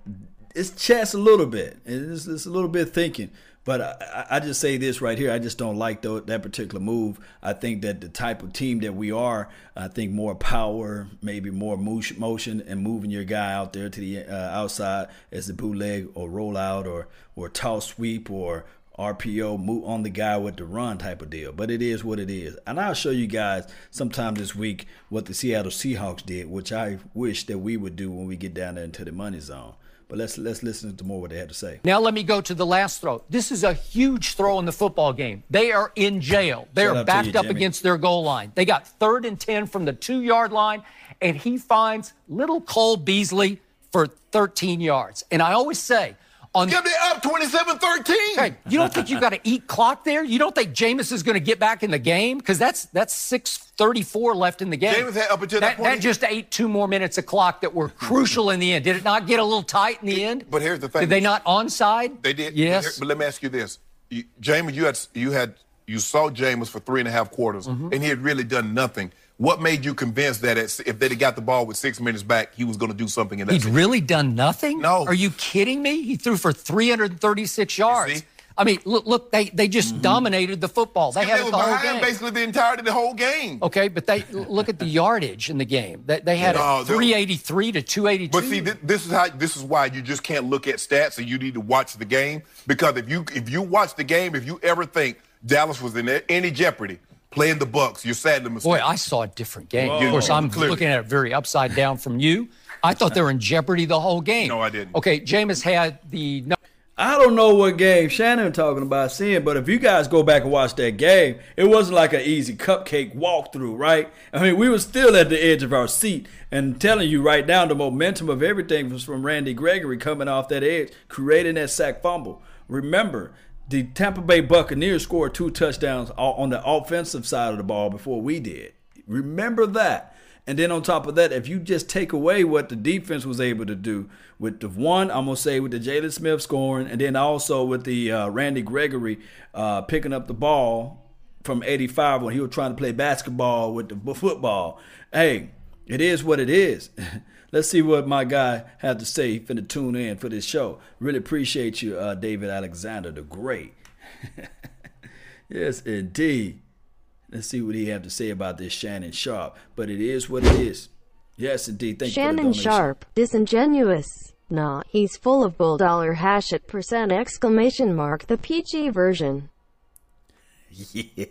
[0.54, 1.80] it's chess a little bit.
[1.86, 3.32] It's, it's a little bit thinking.
[3.66, 5.32] But I, I just say this right here.
[5.32, 7.20] I just don't like tho- that particular move.
[7.42, 11.50] I think that the type of team that we are, I think more power, maybe
[11.50, 15.54] more motion, motion and moving your guy out there to the uh, outside as a
[15.54, 18.66] bootleg or rollout or or toss sweep or
[18.98, 21.52] RPO move on the guy with the run type of deal.
[21.52, 22.58] But it is what it is.
[22.66, 27.00] And I'll show you guys sometime this week what the Seattle Seahawks did, which I
[27.14, 29.74] wish that we would do when we get down there into the money zone.
[30.08, 31.80] But let's let's listen to more what they had to say.
[31.84, 33.24] Now let me go to the last throw.
[33.30, 35.44] This is a huge throw in the football game.
[35.50, 36.68] They are in jail.
[36.74, 37.56] They Shout are backed you, up Jimmy.
[37.56, 38.52] against their goal line.
[38.54, 40.84] They got third and 10 from the two yard line,
[41.22, 45.24] and he finds little Cole Beasley for 13 yards.
[45.32, 46.16] And I always say,
[46.56, 48.16] on Give me up 27-13.
[48.36, 50.24] Hey, you don't think you got to eat clock there?
[50.24, 52.38] You don't think Jameis is going to get back in the game?
[52.38, 54.96] Because that's that's six thirty four left in the game.
[54.96, 57.62] Jameis had up until that that, point- that just ate two more minutes of clock
[57.62, 58.84] that were crucial in the end.
[58.86, 60.46] Did it not get a little tight in the end?
[60.50, 61.02] But here's the thing.
[61.02, 62.22] Did they not onside?
[62.22, 62.54] They did.
[62.56, 62.98] Yes.
[63.00, 64.76] But let me ask you this, you, James.
[64.76, 65.56] You had you had
[65.88, 67.90] you saw James for three and a half quarters, Mm-hmm.
[67.94, 69.12] and he had really done nothing.
[69.38, 72.56] What made you convinced that at, if they'd got the ball with six minutes back,
[72.56, 73.54] he was going to do something in that?
[73.54, 73.76] He'd situation?
[73.76, 74.80] really done nothing?
[74.80, 75.06] No.
[75.06, 76.04] Are you kidding me?
[76.04, 78.14] He threw for 336 yards.
[78.14, 78.28] Mm-hmm.
[78.58, 81.12] I mean, look, look, they, they just dominated the football.
[81.12, 82.02] They They had it was the whole game.
[82.02, 83.60] basically the entirety of the whole game.
[83.62, 86.04] Okay, but they look at the yardage in the game.
[86.06, 88.32] They, they had No, 383 to 282.
[88.32, 91.18] But see, thi- this is how this is why you just can't look at stats,
[91.18, 94.36] and you need to watch the game because if you if you watch the game,
[94.36, 97.00] if you ever think Dallas was in any jeopardy
[97.36, 98.80] playing the Bucks, you're sadly mistaken.
[98.80, 99.90] Boy, I saw a different game.
[99.90, 100.04] Whoa.
[100.04, 100.70] Of course, I'm Clearly.
[100.72, 102.50] looking at it very upside down from you.
[102.84, 104.48] I thought they were in jeopardy the whole game.
[104.48, 104.96] No, I didn't.
[104.96, 106.42] Okay, Jameis had the.
[106.42, 106.56] No,
[106.98, 110.44] I don't know what game Shannon talking about seeing, but if you guys go back
[110.44, 114.10] and watch that game, it wasn't like an easy cupcake walkthrough, right?
[114.32, 117.46] I mean, we were still at the edge of our seat and telling you right
[117.46, 121.70] now the momentum of everything was from Randy Gregory coming off that edge, creating that
[121.72, 122.42] sack fumble.
[122.70, 123.34] Remember,
[123.68, 128.22] the Tampa Bay Buccaneers scored two touchdowns on the offensive side of the ball before
[128.22, 128.74] we did.
[129.08, 130.16] Remember that.
[130.48, 133.42] And then on top of that, if you just take away what the defense was
[133.42, 134.08] able to do
[134.38, 137.84] with the one, I'm gonna say with the Jaylon Smith scoring, and then also with
[137.84, 139.20] the uh, Randy Gregory
[139.56, 141.04] uh, picking up the ball
[141.44, 144.80] from 85 when he was trying to play basketball with the football.
[145.12, 145.50] Hey,
[145.88, 146.92] it is what it is.
[147.56, 149.40] Let's see what my guy had to say.
[149.40, 150.80] Finna tune in for this show.
[151.00, 153.74] Really appreciate you, uh, David Alexander, the great.
[155.50, 156.60] yes, indeed.
[157.32, 159.56] Let's see what he had to say about this Shannon Sharpe.
[159.78, 160.90] But it is what it is.
[161.38, 161.98] Yes, indeed.
[161.98, 162.16] Thank you.
[162.16, 164.34] Shannon Sharpe, disingenuous.
[164.50, 169.50] Nah, he's full of bull dollar hash at percent exclamation mark the PG version.
[170.76, 171.26] Yeah.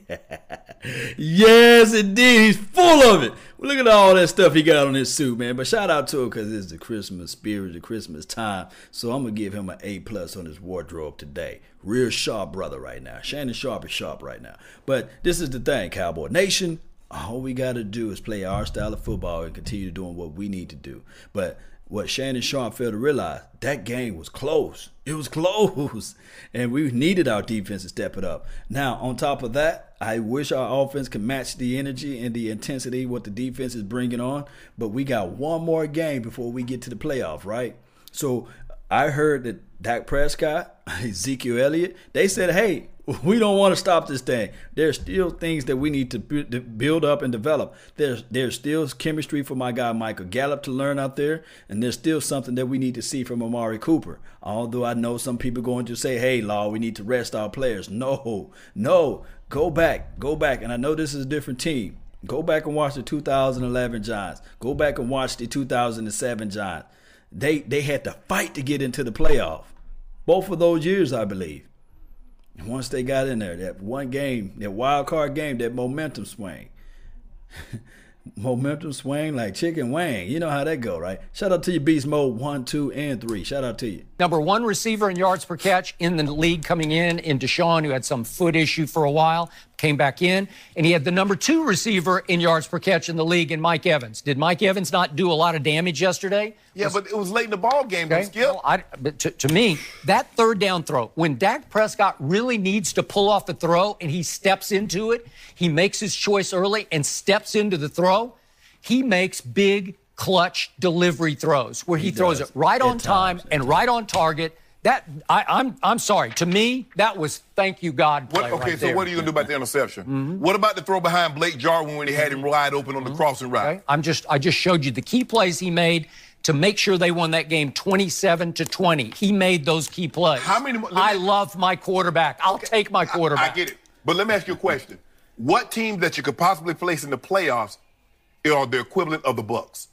[1.16, 2.40] Yes, indeed.
[2.40, 3.32] He's full of it.
[3.58, 5.56] Look at all that stuff he got on his suit, man.
[5.56, 8.68] But shout out to him because it's the Christmas spirit, the Christmas time.
[8.90, 11.60] So I'm gonna give him an A plus on his wardrobe today.
[11.82, 13.20] Real sharp brother right now.
[13.22, 14.56] Shannon Sharpe is sharp right now.
[14.84, 16.80] But this is the thing, Cowboy Nation.
[17.10, 20.50] All we gotta do is play our style of football and continue doing what we
[20.50, 21.02] need to do.
[21.32, 21.58] But
[21.94, 24.90] what Shannon Sharpe failed to realize, that game was close.
[25.06, 26.14] It was close.
[26.54, 28.46] And we needed our defense to step it up.
[28.70, 32.50] Now, on top of that, I wish our offense could match the energy and the
[32.50, 34.46] intensity what the defense is bringing on.
[34.78, 37.76] But we got one more game before we get to the playoff, right?
[38.12, 38.48] So
[38.94, 42.90] I heard that Dak Prescott, Ezekiel Elliott, they said, hey,
[43.24, 44.50] we don't want to stop this thing.
[44.74, 47.74] There's still things that we need to build up and develop.
[47.96, 51.96] There's there's still chemistry for my guy Michael Gallup to learn out there, and there's
[51.96, 54.20] still something that we need to see from Amari Cooper.
[54.42, 57.50] Although I know some people going to say, "Hey, Law, we need to rest our
[57.50, 60.62] players." No, no, go back, go back.
[60.62, 61.98] And I know this is a different team.
[62.26, 64.40] Go back and watch the 2011 Giants.
[64.60, 66.88] Go back and watch the 2007 Giants.
[67.34, 69.64] They they had to fight to get into the playoff.
[70.24, 71.66] Both of those years, I believe.
[72.56, 76.24] And once they got in there, that one game, that wild card game, that momentum
[76.24, 76.68] swing.
[78.36, 80.28] momentum swing like chicken wing.
[80.28, 81.20] You know how that go, right?
[81.32, 83.44] Shout out to you, Beast Mode 1, 2, and 3.
[83.44, 84.04] Shout out to you.
[84.18, 87.90] Number one receiver in yards per catch in the league coming in, in DeSean, who
[87.90, 89.50] had some foot issue for a while
[89.84, 93.16] came back in, and he had the number two receiver in yards per catch in
[93.16, 94.22] the league in Mike Evans.
[94.22, 96.54] Did Mike Evans not do a lot of damage yesterday?
[96.72, 98.22] Yeah, was, but it was late in the ball game, okay.
[98.22, 98.46] Skip.
[98.46, 99.76] Well, I, but to, to me,
[100.06, 104.10] that third down throw, when Dak Prescott really needs to pull off the throw and
[104.10, 108.32] he steps into it, he makes his choice early and steps into the throw,
[108.80, 113.64] he makes big clutch delivery throws where he, he throws it right on time and
[113.64, 116.30] right on target that I, I'm, I'm sorry.
[116.32, 118.30] To me, that was thank you God.
[118.32, 118.96] What, okay, right so there.
[118.96, 120.04] what are you gonna do about the interception?
[120.04, 120.38] Mm-hmm.
[120.40, 123.10] What about the throw behind Blake Jarwin when he had him wide open on the
[123.10, 123.16] mm-hmm.
[123.16, 123.76] crossing route?
[123.76, 123.84] Okay.
[123.88, 126.06] I'm just I just showed you the key plays he made
[126.42, 129.12] to make sure they won that game 27 to 20.
[129.12, 130.42] He made those key plays.
[130.42, 130.78] How many?
[130.92, 132.38] I love my quarterback.
[132.42, 132.66] I'll okay.
[132.66, 133.50] take my quarterback.
[133.50, 134.98] I, I get it, but let me ask you a question:
[135.36, 137.78] What teams that you could possibly place in the playoffs
[138.46, 139.88] are the equivalent of the Bucks?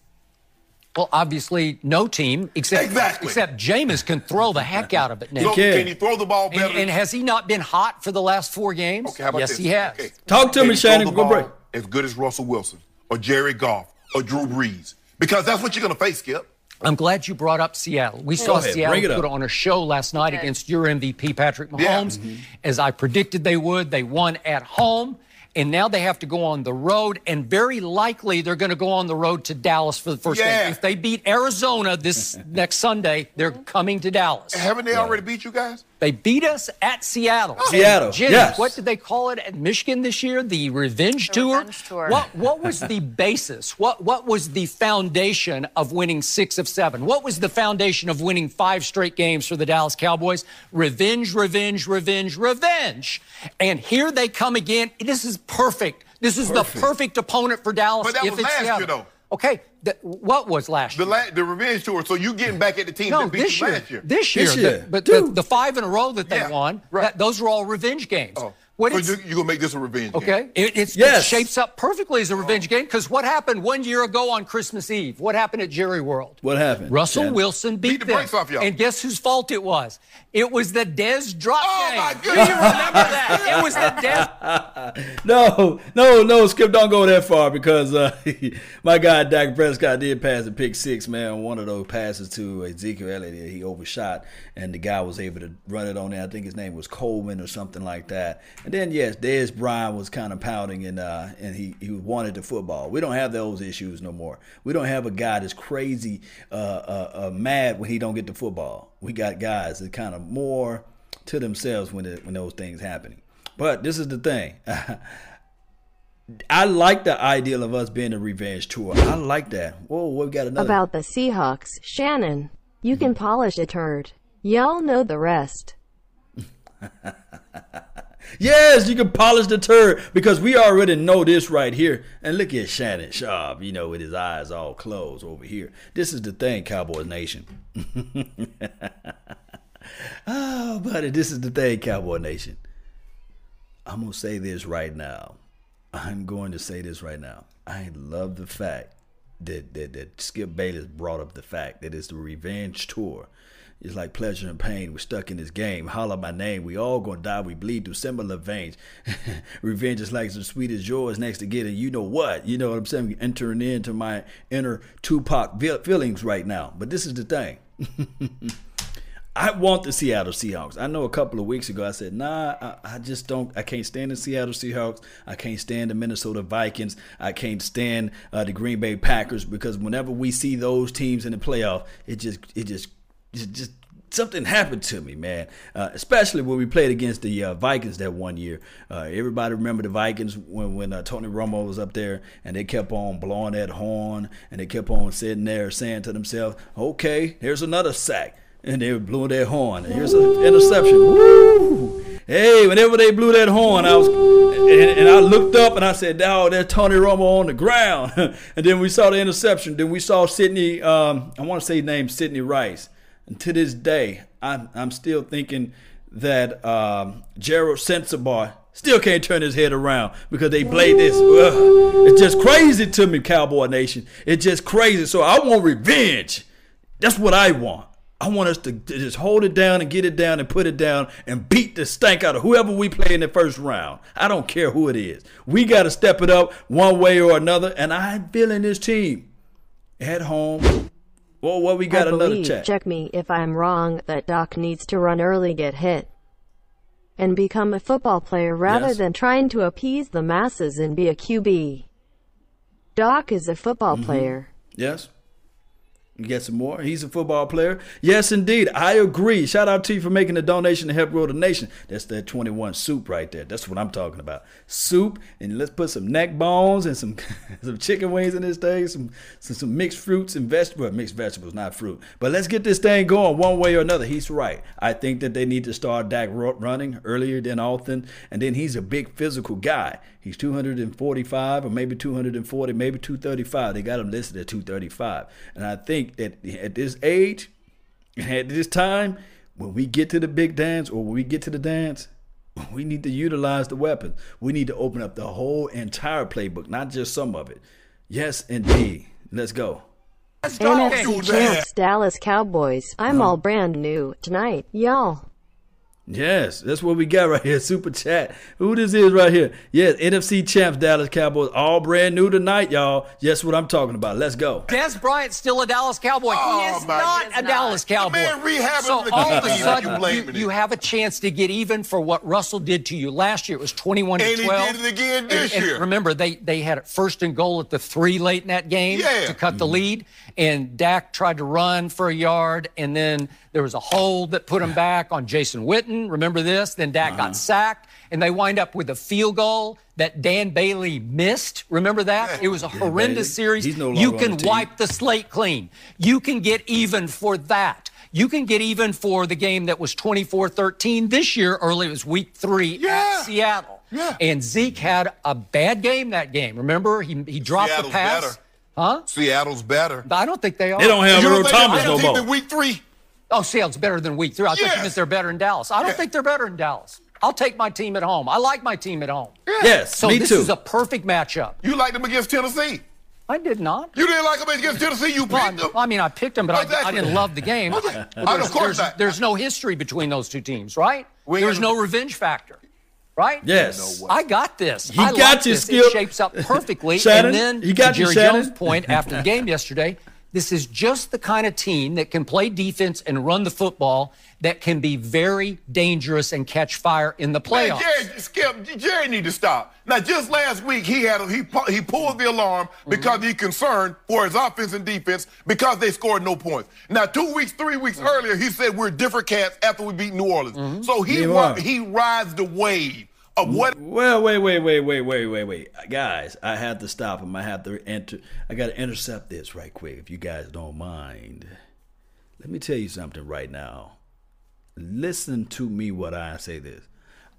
[0.96, 3.28] Well, obviously, no team except exactly.
[3.28, 5.42] except Jameis can throw the heck out of it now.
[5.42, 6.66] So, can he throw the ball better?
[6.66, 9.12] And, and, has he not been hot for the last four games?
[9.12, 9.58] Okay, how about yes, this?
[9.58, 9.94] he has.
[9.94, 10.12] Okay.
[10.28, 11.14] Talk to can me, Shannon.
[11.14, 11.46] Go break.
[11.74, 12.80] As good as Russell Wilson
[13.10, 16.46] or Jared Goff or Drew Brees, because that's what you're going to face, Skip.
[16.84, 18.22] I'm glad you brought up Seattle.
[18.24, 20.42] We saw Seattle put on a show last night okay.
[20.42, 22.18] against your MVP, Patrick Mahomes.
[22.18, 22.32] Yeah.
[22.32, 22.36] Mm-hmm.
[22.64, 25.18] As I predicted they would, they won at home
[25.56, 28.76] and now they have to go on the road, and very likely they're going to
[28.76, 30.64] go on the road to Dallas for the first yeah.
[30.64, 30.72] game.
[30.72, 34.54] If they beat Arizona this next Sunday, they're coming to Dallas.
[34.54, 35.84] Haven't they already beat you guys?
[36.02, 37.58] They beat us at Seattle.
[37.60, 37.70] Oh.
[37.70, 38.12] Seattle.
[38.12, 38.58] Jim, yes.
[38.58, 40.42] What did they call it at Michigan this year?
[40.42, 41.58] The Revenge the Tour.
[41.60, 42.10] Revenge Tour.
[42.10, 43.78] What What was the basis?
[43.78, 47.06] What What was the foundation of winning six of seven?
[47.06, 50.44] What was the foundation of winning five straight games for the Dallas Cowboys?
[50.72, 53.22] Revenge, revenge, revenge, revenge.
[53.60, 54.90] And here they come again.
[55.00, 56.04] This is perfect.
[56.20, 56.74] This is perfect.
[56.74, 58.08] the perfect opponent for Dallas.
[58.08, 58.80] But that if was last Seattle.
[58.80, 59.06] year, though.
[59.32, 61.06] Okay, the, what was last year?
[61.06, 62.04] The, la- the revenge tour.
[62.06, 64.02] So you getting back at the team no, that beat this you year, last year?
[64.04, 64.78] This year, this year.
[64.80, 67.04] The, but the, the, five in a row that they yeah, won, right.
[67.04, 68.38] that, those were all revenge games.
[68.38, 68.54] Oh.
[68.82, 70.22] What So you, you're going to make this a revenge game?
[70.24, 71.22] Okay, it, it's, Yes.
[71.24, 74.44] it shapes up perfectly as a revenge game because what happened one year ago on
[74.46, 75.20] Christmas Eve?
[75.20, 76.38] What happened at Jerry World?
[76.42, 76.92] What happened?
[76.92, 77.36] Russell Shannon?
[77.36, 78.16] Wilson beat, Beat the them.
[78.16, 78.64] brakes off y'all.
[78.64, 80.00] And guess whose fault it was?
[80.34, 81.98] It was the Dez drop Oh, game.
[82.00, 82.54] my Do you remember
[82.94, 83.56] that?
[83.58, 85.22] It was the Dez.
[85.26, 88.16] No, no, no, Skip, don't go that far because uh,
[88.84, 91.44] my guy Dak Prescott did pass a pick six, man.
[91.44, 94.26] One of those passes to Ezekiel Elliott, that he overshot,
[94.56, 96.24] and the guy was able to run it on there.
[96.24, 98.42] I think his name was Coleman or something like that.
[98.66, 102.36] And then yes, Dez Bryant was kind of pouting and uh, and he he wanted
[102.36, 102.90] the football.
[102.90, 104.40] We don't have those issues no more.
[104.64, 108.28] We don't have a guy that's crazy uh, uh, uh, mad when he don't get
[108.28, 108.94] the football.
[109.02, 110.84] We got guys that kind of more
[111.28, 113.22] to themselves when it, when those things happening.
[113.58, 114.56] But this is the thing.
[116.50, 118.94] I like the ideal of us being a revenge tour.
[118.96, 119.76] I like that.
[119.88, 120.66] Whoa, we got another.
[120.66, 122.50] About the Seahawks, Shannon.
[122.82, 124.14] You can polish a turd.
[124.42, 125.76] Y'all know the rest.
[128.40, 132.04] yes, you can polish the turd because we already know this right here.
[132.22, 135.72] And look at Shannon Sharpe, you know, with his eyes all closed over here.
[135.94, 137.46] This is the thing, Cowboy Nation.
[140.28, 142.58] oh, buddy, this is the thing, Cowboy Nation.
[143.86, 145.36] I'm going to say this right now.
[145.94, 147.46] I'm going to say this right now.
[147.68, 148.94] I love the fact
[149.42, 153.28] that, that, that Skip Bayless brought up the fact that it's the revenge tour.
[153.82, 154.92] It's like pleasure and pain.
[154.92, 155.88] We're stuck in this game.
[155.88, 156.64] Holler my name.
[156.64, 157.42] We all gonna die.
[157.42, 158.78] We bleed through similar veins.
[159.64, 161.76] Revenge is like as sweet as yours next to getting.
[161.76, 162.48] You know what?
[162.48, 163.18] You know what I'm saying?
[163.20, 166.74] Entering into my inner Tupac feelings right now.
[166.78, 167.58] But this is the thing.
[169.36, 170.78] I want the Seattle Seahawks.
[170.78, 173.52] I know a couple of weeks ago I said, nah, I, I just don't.
[173.58, 175.02] I can't stand the Seattle Seahawks.
[175.26, 176.98] I can't stand the Minnesota Vikings.
[177.18, 181.32] I can't stand uh, the Green Bay Packers because whenever we see those teams in
[181.32, 182.90] the playoff, it just, it just,
[183.34, 183.72] it just
[184.14, 185.48] something happened to me, man.
[185.74, 188.60] Uh, especially when we played against the uh, Vikings that one year.
[188.90, 192.64] Uh, everybody remember the Vikings when when uh, Tony Romo was up there and they
[192.64, 197.38] kept on blowing that horn and they kept on sitting there saying to themselves, "Okay,
[197.40, 199.86] here's another sack." And they were blew their horn.
[199.86, 200.96] And here's an interception.
[200.96, 202.06] Woo!
[202.28, 205.94] Hey, whenever they blew that horn, I was, and, and I looked up and I
[205.94, 208.14] said, "Oh, there's Tony Romo on the ground."
[208.56, 209.78] and then we saw the interception.
[209.78, 210.82] Then we saw Sidney.
[210.82, 212.90] Um, I want to say his name Sidney Rice.
[213.40, 215.74] To this day, I'm, I'm still thinking
[216.12, 221.16] that um, Gerald Sensabaugh still can't turn his head around because they played this.
[221.16, 222.08] Ugh.
[222.08, 224.08] It's just crazy to me, Cowboy Nation.
[224.26, 225.06] It's just crazy.
[225.06, 226.46] So I want revenge.
[227.00, 227.88] That's what I want.
[228.20, 230.68] I want us to, to just hold it down and get it down and put
[230.68, 234.00] it down and beat the stank out of whoever we play in the first round.
[234.16, 235.24] I don't care who it is.
[235.48, 237.74] We got to step it up one way or another.
[237.76, 239.32] And I'm feeling this team
[240.00, 240.90] at home.
[241.42, 242.66] Well, well, we got I another believe, chat.
[242.66, 246.08] check me if I'm wrong, that Dak needs to run early, get hit,
[247.18, 248.98] and become a football player rather Yes.
[248.98, 251.86] than trying to appease the masses and be a QB.
[252.96, 254.06] Dak is a football Mm-hmm.
[254.06, 254.50] player.
[254.76, 255.10] Yes.
[256.22, 256.82] Get some more?
[256.82, 257.80] He's a football player.
[258.02, 258.70] Yes, indeed.
[258.74, 259.46] I agree.
[259.46, 261.70] Shout out to you for making the donation to help grow the nation.
[261.88, 263.44] That's that 21 soup right there.
[263.44, 264.44] That's what I'm talking about.
[264.68, 267.16] Soup, and let's put some neck bones and some
[267.62, 270.94] some chicken wings in this thing, some some, some mixed fruits and vegetables.
[270.94, 272.00] Mixed vegetables, not fruit.
[272.20, 274.06] But let's get this thing going one way or another.
[274.06, 274.62] He's right.
[274.80, 278.08] I think that they need to start Dak running earlier than often.
[278.30, 280.00] And then he's a big physical guy.
[280.22, 283.74] He's 245 or maybe 240, maybe 235.
[283.74, 285.26] They got him listed at 235.
[285.56, 287.50] And I think that at this age,
[288.18, 289.18] at this time,
[289.56, 292.08] when we get to the big dance or when we get to the dance,
[292.72, 294.16] we need to utilize the weapons.
[294.40, 297.60] We need to open up the whole entire playbook, not just some of it.
[298.08, 299.08] Yes, indeed.
[299.32, 299.82] Let's go.
[300.44, 301.54] NFC do that.
[301.54, 302.96] champs, Dallas Cowboys.
[303.00, 305.31] I'm all brand new tonight, y'all.
[306.16, 307.60] Yes, that's what we got right here.
[307.60, 308.36] Super chat.
[308.58, 309.52] Who this is right here?
[309.72, 313.08] Yes, NFC champs, Dallas Cowboys, all brand new tonight, y'all.
[313.20, 314.18] Yes, what I'm talking about.
[314.18, 314.66] Let's go.
[314.68, 316.34] Dez Bryant's still a Dallas Cowboy.
[316.38, 318.14] Oh, he is my- not He a Dallas Cowboy.
[318.14, 319.58] man rehabbing so the all of a team.
[319.58, 322.96] You sudden, you, you have a chance to get even for what Russell did to
[322.98, 323.58] you last year.
[323.58, 324.72] It was 21 And to he 12.
[324.76, 325.80] did it again this And- and year.
[325.80, 329.00] remember, they they had it first and goal at the three late in that game
[329.00, 329.28] Yeah.
[329.28, 329.74] to cut the mm-hmm.
[329.74, 330.06] lead,
[330.38, 334.48] and Dak tried to run for a yard, and then there was a hold that
[334.48, 336.10] put him back on Jason Witten.
[336.10, 336.74] Remember this?
[336.76, 337.34] Then Dak got uh-huh.
[337.34, 341.66] sacked, and they wind up with a field goal that Dan Bailey missed.
[341.70, 342.42] Remember that?
[342.42, 343.46] It was a horrendous Bailey.
[343.46, 343.64] series.
[343.66, 344.50] He's no you longer on can the team.
[344.50, 345.70] wipe the slate clean.
[345.98, 347.90] You can get even for that.
[348.14, 351.88] You can get even for the game that was 24-13 this year early.
[351.88, 353.18] It was week three Yeah.
[353.20, 353.82] at Seattle.
[353.92, 354.16] Yeah.
[354.20, 356.56] And Zeke had a bad game that game.
[356.58, 358.22] Remember, he he dropped Seattle's the pass.
[358.24, 358.36] better.
[358.78, 359.02] Huh?
[359.06, 360.06] Seattle's better.
[360.10, 360.80] I don't think they are.
[360.80, 362.24] They don't have You Earl Thomas they're no more.
[362.24, 362.82] week three?
[363.32, 364.46] Oh, Seattle's better than week three.
[364.46, 364.82] I thought you Yes.
[364.84, 365.72] meant they're better in Dallas.
[365.72, 365.94] I don't Yeah.
[365.94, 367.00] think they're better in Dallas.
[367.24, 368.28] I'll take my team at home.
[368.28, 369.30] I like my team at home.
[369.48, 370.40] Yes, So me this too.
[370.40, 371.54] is a perfect matchup.
[371.62, 372.82] You liked them against Tennessee.
[373.30, 373.92] I did not.
[373.96, 375.14] You didn't like them against Tennessee.
[375.14, 375.70] You picked I, them.
[375.76, 377.72] I mean, I picked them, but I, I didn't love the game.
[377.72, 378.06] Well, I-
[378.36, 378.98] there's, of course there's, not.
[378.98, 381.06] there's no history between those two teams, right?
[381.26, 382.58] We There's no revenge factor,
[383.16, 383.40] right?
[383.46, 384.04] yes.
[384.10, 384.90] I got this.
[384.90, 385.62] He I got like you, this.
[385.64, 385.86] Skip.
[385.86, 386.98] It shapes up perfectly.
[387.00, 388.44] Shannon, and then, he got to Jerry Shannon.
[388.46, 389.98] Jones' point after the game yesterday,
[390.34, 394.14] this is just the kind of team that can play defense and run the football
[394.42, 397.80] that can be very dangerous and catch fire in the Man, playoffs.
[397.80, 399.76] Jerry, Skip, Jerry need to stop.
[399.86, 402.90] Now, just last week, he had a, he he pulled the alarm mm-hmm.
[402.90, 406.70] because he concerned for his offense and defense because they scored no points.
[406.90, 408.08] Now, two weeks, three weeks mm-hmm.
[408.08, 410.58] earlier, he said we're different cats after we beat New Orleans.
[410.58, 410.82] Mm-hmm.
[410.84, 413.08] So he ri- he rides the wave
[413.42, 413.80] of what.
[413.80, 416.38] Well, wait, wait, wait, wait, wait, wait, wait, guys.
[416.42, 417.36] I have to stop him.
[417.36, 418.20] I have to enter.
[418.50, 421.48] I got to intercept this right quick, if you guys don't mind.
[422.40, 423.98] Let me tell you something right now.
[424.76, 426.60] Listen to me what I say.
[426.60, 426.88] This,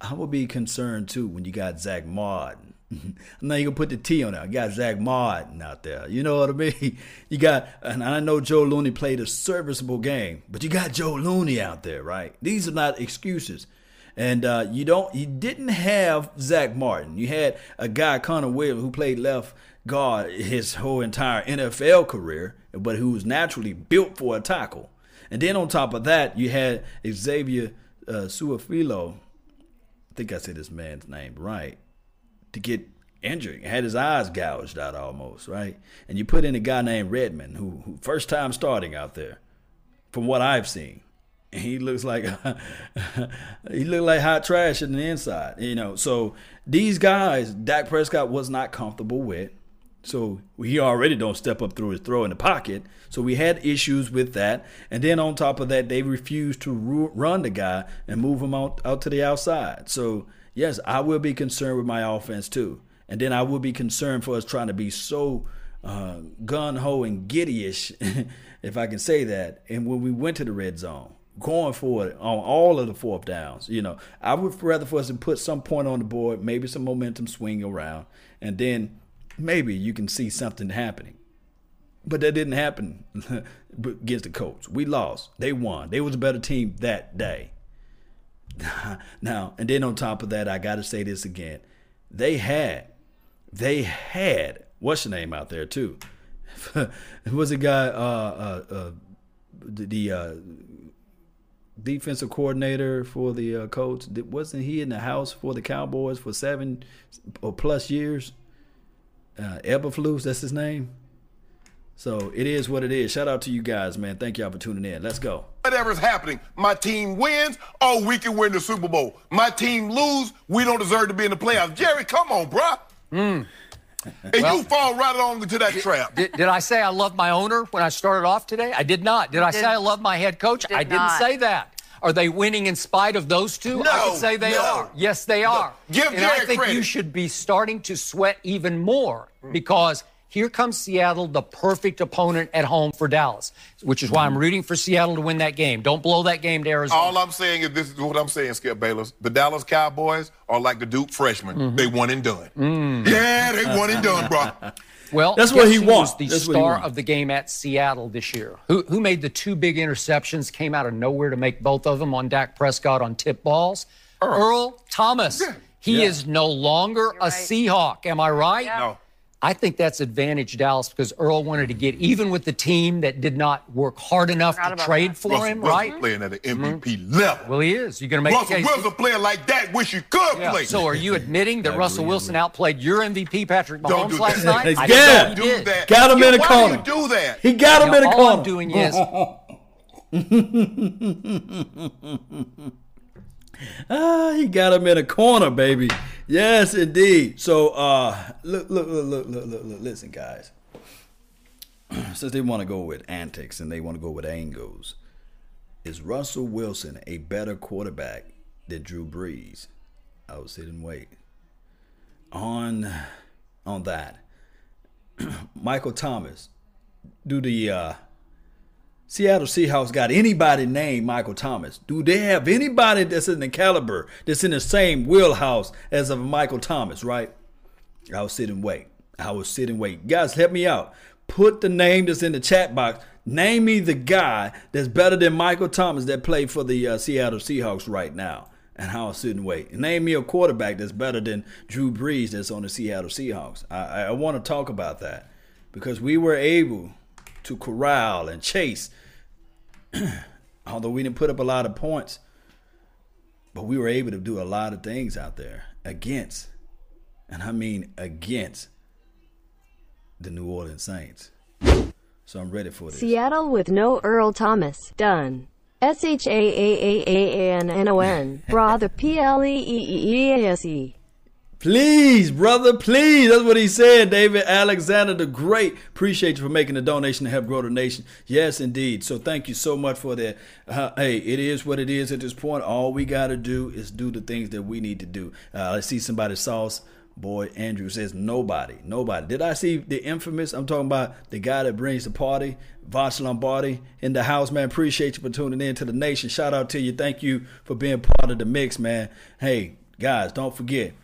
[0.00, 2.74] I will be concerned too when you got Zack Martin.
[3.40, 4.46] now you gonna put the T on it.
[4.46, 6.09] You got Zack Martin out there.
[6.09, 6.98] You know what I mean?
[7.28, 11.14] You got, and I know Joe Looney played a serviceable game, but you got Joe
[11.14, 12.34] Looney out there, right?
[12.42, 13.66] These are not excuses.
[14.16, 17.16] And uh, you don't, you didn't have Zack Martin.
[17.16, 19.54] You had a guy, Connor Williams, who played left
[19.86, 24.90] guard his whole entire NFL career, but who was naturally built for a tackle.
[25.30, 27.72] And then on top of that, you had Xavier
[28.06, 29.14] uh, Su'a-Filo.
[29.14, 31.78] I think I said this man's name right.
[32.52, 32.86] To get
[33.22, 35.78] injured, had his eyes gouged out almost, right?
[36.06, 39.38] And you put in a guy named Redmond, who, who first time starting out there,
[40.10, 41.00] from what I've seen.
[41.53, 42.24] He looks like
[43.70, 45.96] he looked like hot trash in the inside, you know.
[45.96, 46.34] So
[46.66, 49.50] these guys, Dak Prescott was not comfortable with.
[50.05, 52.82] So he already don't step up through his throw in the pocket.
[53.09, 54.66] So we had issues with that.
[54.90, 58.55] And then on top of that, they refused to run the guy and move him
[58.55, 59.88] out, out to the outside.
[59.88, 62.80] So yes, I will be concerned with my offense too.
[63.09, 65.46] And then I will be concerned for us trying to be so
[65.84, 68.26] uh, gun ho and giddyish,
[68.62, 69.62] if I can say that.
[69.68, 72.95] And when we went to the red zone, going for it on all of the
[72.95, 76.05] fourth downs, you know, I would rather for us to put some point on the
[76.05, 78.07] board, maybe some momentum swing around,
[78.41, 79.01] and then
[79.39, 81.16] maybe you can see something happening.
[82.05, 83.05] But that didn't happen
[83.78, 84.68] against the Colts.
[84.68, 85.30] We lost.
[85.39, 85.91] They won.
[85.91, 87.53] They was a better team that day.
[89.22, 91.61] now, and then on top of that, I got to say this again.
[92.11, 92.89] They had,
[93.53, 95.99] they had, what's the name out there too?
[96.74, 98.91] it was a guy, uh, uh, uh,
[99.64, 100.35] the, the uh,
[101.83, 104.09] defensive coordinator for the uh, Colts.
[104.09, 106.85] Wasn't he in the house for the Cowboys for seven
[107.41, 108.33] or plus years?
[109.39, 110.91] Uh, Eberflus, that's his name.
[111.97, 113.12] So it is what it is.
[113.12, 114.16] Shout out to you guys, man.
[114.16, 115.03] Thank y'all for tuning in.
[115.03, 115.45] Let's go.
[115.64, 119.16] Whatever's happening, my team wins, oh, we can win the Super Bowl.
[119.30, 121.74] My team lose, we don't deserve to be in the playoffs.
[121.76, 122.78] Jerry, come on, bruh.
[123.12, 123.47] And
[124.35, 126.16] you fall right on to that trap.
[126.16, 128.72] Did, did I say I love my owner when I started off today?
[128.72, 129.30] I did not.
[129.30, 130.66] Did I say I love my head coach?
[130.66, 131.18] did I didn't not.
[131.20, 131.72] say that.
[132.03, 133.82] Are they winning in spite of those two?
[133.82, 134.61] No, I would say they no.
[134.61, 134.90] are.
[134.94, 135.72] Yes, they are.
[135.90, 139.53] Give and I think you should be starting to sweat even more mm.
[139.53, 140.03] because
[140.33, 143.53] here comes Seattle, the perfect opponent at home for Dallas,
[143.83, 144.41] which is why I'm mm-hmm.
[144.41, 145.83] rooting for Seattle to win that game.
[145.83, 146.99] Don't blow that game to Arizona.
[146.99, 149.12] All I'm saying is this is what I'm saying, Skip Bayless.
[149.20, 151.57] The Dallas Cowboys are like the Duke freshmen.
[151.57, 151.76] Mm-hmm.
[151.76, 152.49] They one and done.
[152.57, 153.07] Mm.
[153.07, 154.70] Yeah, they one and done, bro.
[155.12, 156.12] Well, That's what he wants.
[156.12, 158.57] was the That's star of the game at Seattle this year.
[158.68, 161.99] Who who made the two big interceptions, came out of nowhere to make both of
[161.99, 163.85] them on Dak Prescott on tip balls?
[164.22, 165.43] Earl, Thomas.
[165.80, 166.09] He Yeah.
[166.09, 167.33] is no longer a right.
[167.33, 168.07] Seahawk.
[168.07, 168.64] Am I right?
[168.64, 168.97] No.
[169.45, 173.20] I think that's advantage Dallas because Earl wanted to get even with the team that
[173.20, 175.16] did not work hard enough to trade that.
[175.16, 175.99] for Russell him, Wilson right?
[176.01, 177.12] playing at an MVP mm-hmm.
[177.18, 177.47] level.
[177.49, 178.01] Well, he is.
[178.01, 178.66] You're going to make the Russell case.
[178.66, 179.72] Wilson playing like that.
[179.72, 180.51] Wish you could Yeah.
[180.53, 180.64] play.
[180.64, 184.22] So are you admitting that I Russell Wilson outplayed your MVP Patrick Don't Mahomes do
[184.22, 184.64] last that.
[184.64, 184.78] night?
[184.78, 185.24] I Yeah.
[185.24, 185.64] didn't do he did.
[185.66, 185.88] that.
[185.88, 186.76] Got him Yeah, in the why corner.
[186.76, 187.40] do you do that?
[187.40, 188.36] He got him Now, in the all corner.
[188.38, 188.95] I'm doing is
[193.90, 195.88] Ah, he got him in a corner, baby.
[196.26, 197.40] Yes, indeed.
[197.40, 199.80] So, uh, look, look, look, look, look, look, look.
[199.80, 200.50] Listen, guys.
[202.14, 204.94] Since they want to go with antics and they want to go with angles,
[205.84, 208.26] is Russell Wilson a better quarterback
[208.68, 209.66] than Drew Brees?
[210.28, 211.08] I will sit and wait.
[212.30, 212.90] On,
[213.66, 214.18] on that,
[215.54, 216.48] Michael Thomas,
[217.26, 217.92] do the uh,
[219.12, 221.76] Seattle Seahawks got anybody named Michael Thomas?
[221.86, 226.18] Do they have anybody that's in the caliber, that's in the same wheelhouse as of
[226.18, 227.30] Michael Thomas, right?
[228.14, 228.86] I will sit and wait.
[229.18, 230.06] I will sit and wait.
[230.06, 230.94] Guys, help me out.
[231.28, 233.04] Put the name that's in the chat box.
[233.26, 237.38] Name me the guy that's better than Michael Thomas that played for the uh, Seattle
[237.38, 238.48] Seahawks right now.
[238.76, 239.74] and how a certain wait.
[239.74, 243.64] Name me a quarterback that's better than Drew Brees that's on the Seattle Seahawks.
[243.70, 245.30] I, I want to talk about that
[245.70, 246.92] because we were able
[247.44, 248.90] to corral and chase,
[250.66, 252.18] although we didn't put up a lot of points,
[253.55, 256.49] but we were able to do a lot of things out there against,
[257.28, 258.68] and I mean against,
[260.22, 261.30] the New Orleans Saints.
[262.26, 263.01] So I'm ready for this.
[263.01, 264.93] Seattle with no Earl Thomas.
[264.97, 265.49] Done.
[265.80, 268.43] S H A A A A N N O N.
[268.49, 270.95] Bra the P L E E E E A S E.
[271.62, 273.30] Please, brother, please.
[273.30, 275.76] That's what he said, David Alexander the Great.
[275.90, 278.04] Appreciate you for making the donation to help grow the nation.
[278.26, 279.04] Yes, indeed.
[279.04, 280.38] So thank you so much for that.
[280.66, 282.64] Uh, hey, it is what it is at this point.
[282.64, 285.32] All we got to do is do the things that we need to do.
[285.54, 286.80] Uh, I see somebody sauce.
[287.16, 289.28] Boy, Andrew says nobody, nobody.
[289.28, 290.52] Did I see the infamous?
[290.52, 292.56] I'm talking about the guy that brings the party,
[292.90, 294.64] Voch Lombardi, in the house, man.
[294.64, 296.28] Appreciate you for tuning in to the nation.
[296.28, 296.90] Shout out to you.
[296.90, 299.10] Thank you for being part of the mix, man.
[299.38, 300.94] Hey, guys, don't forget,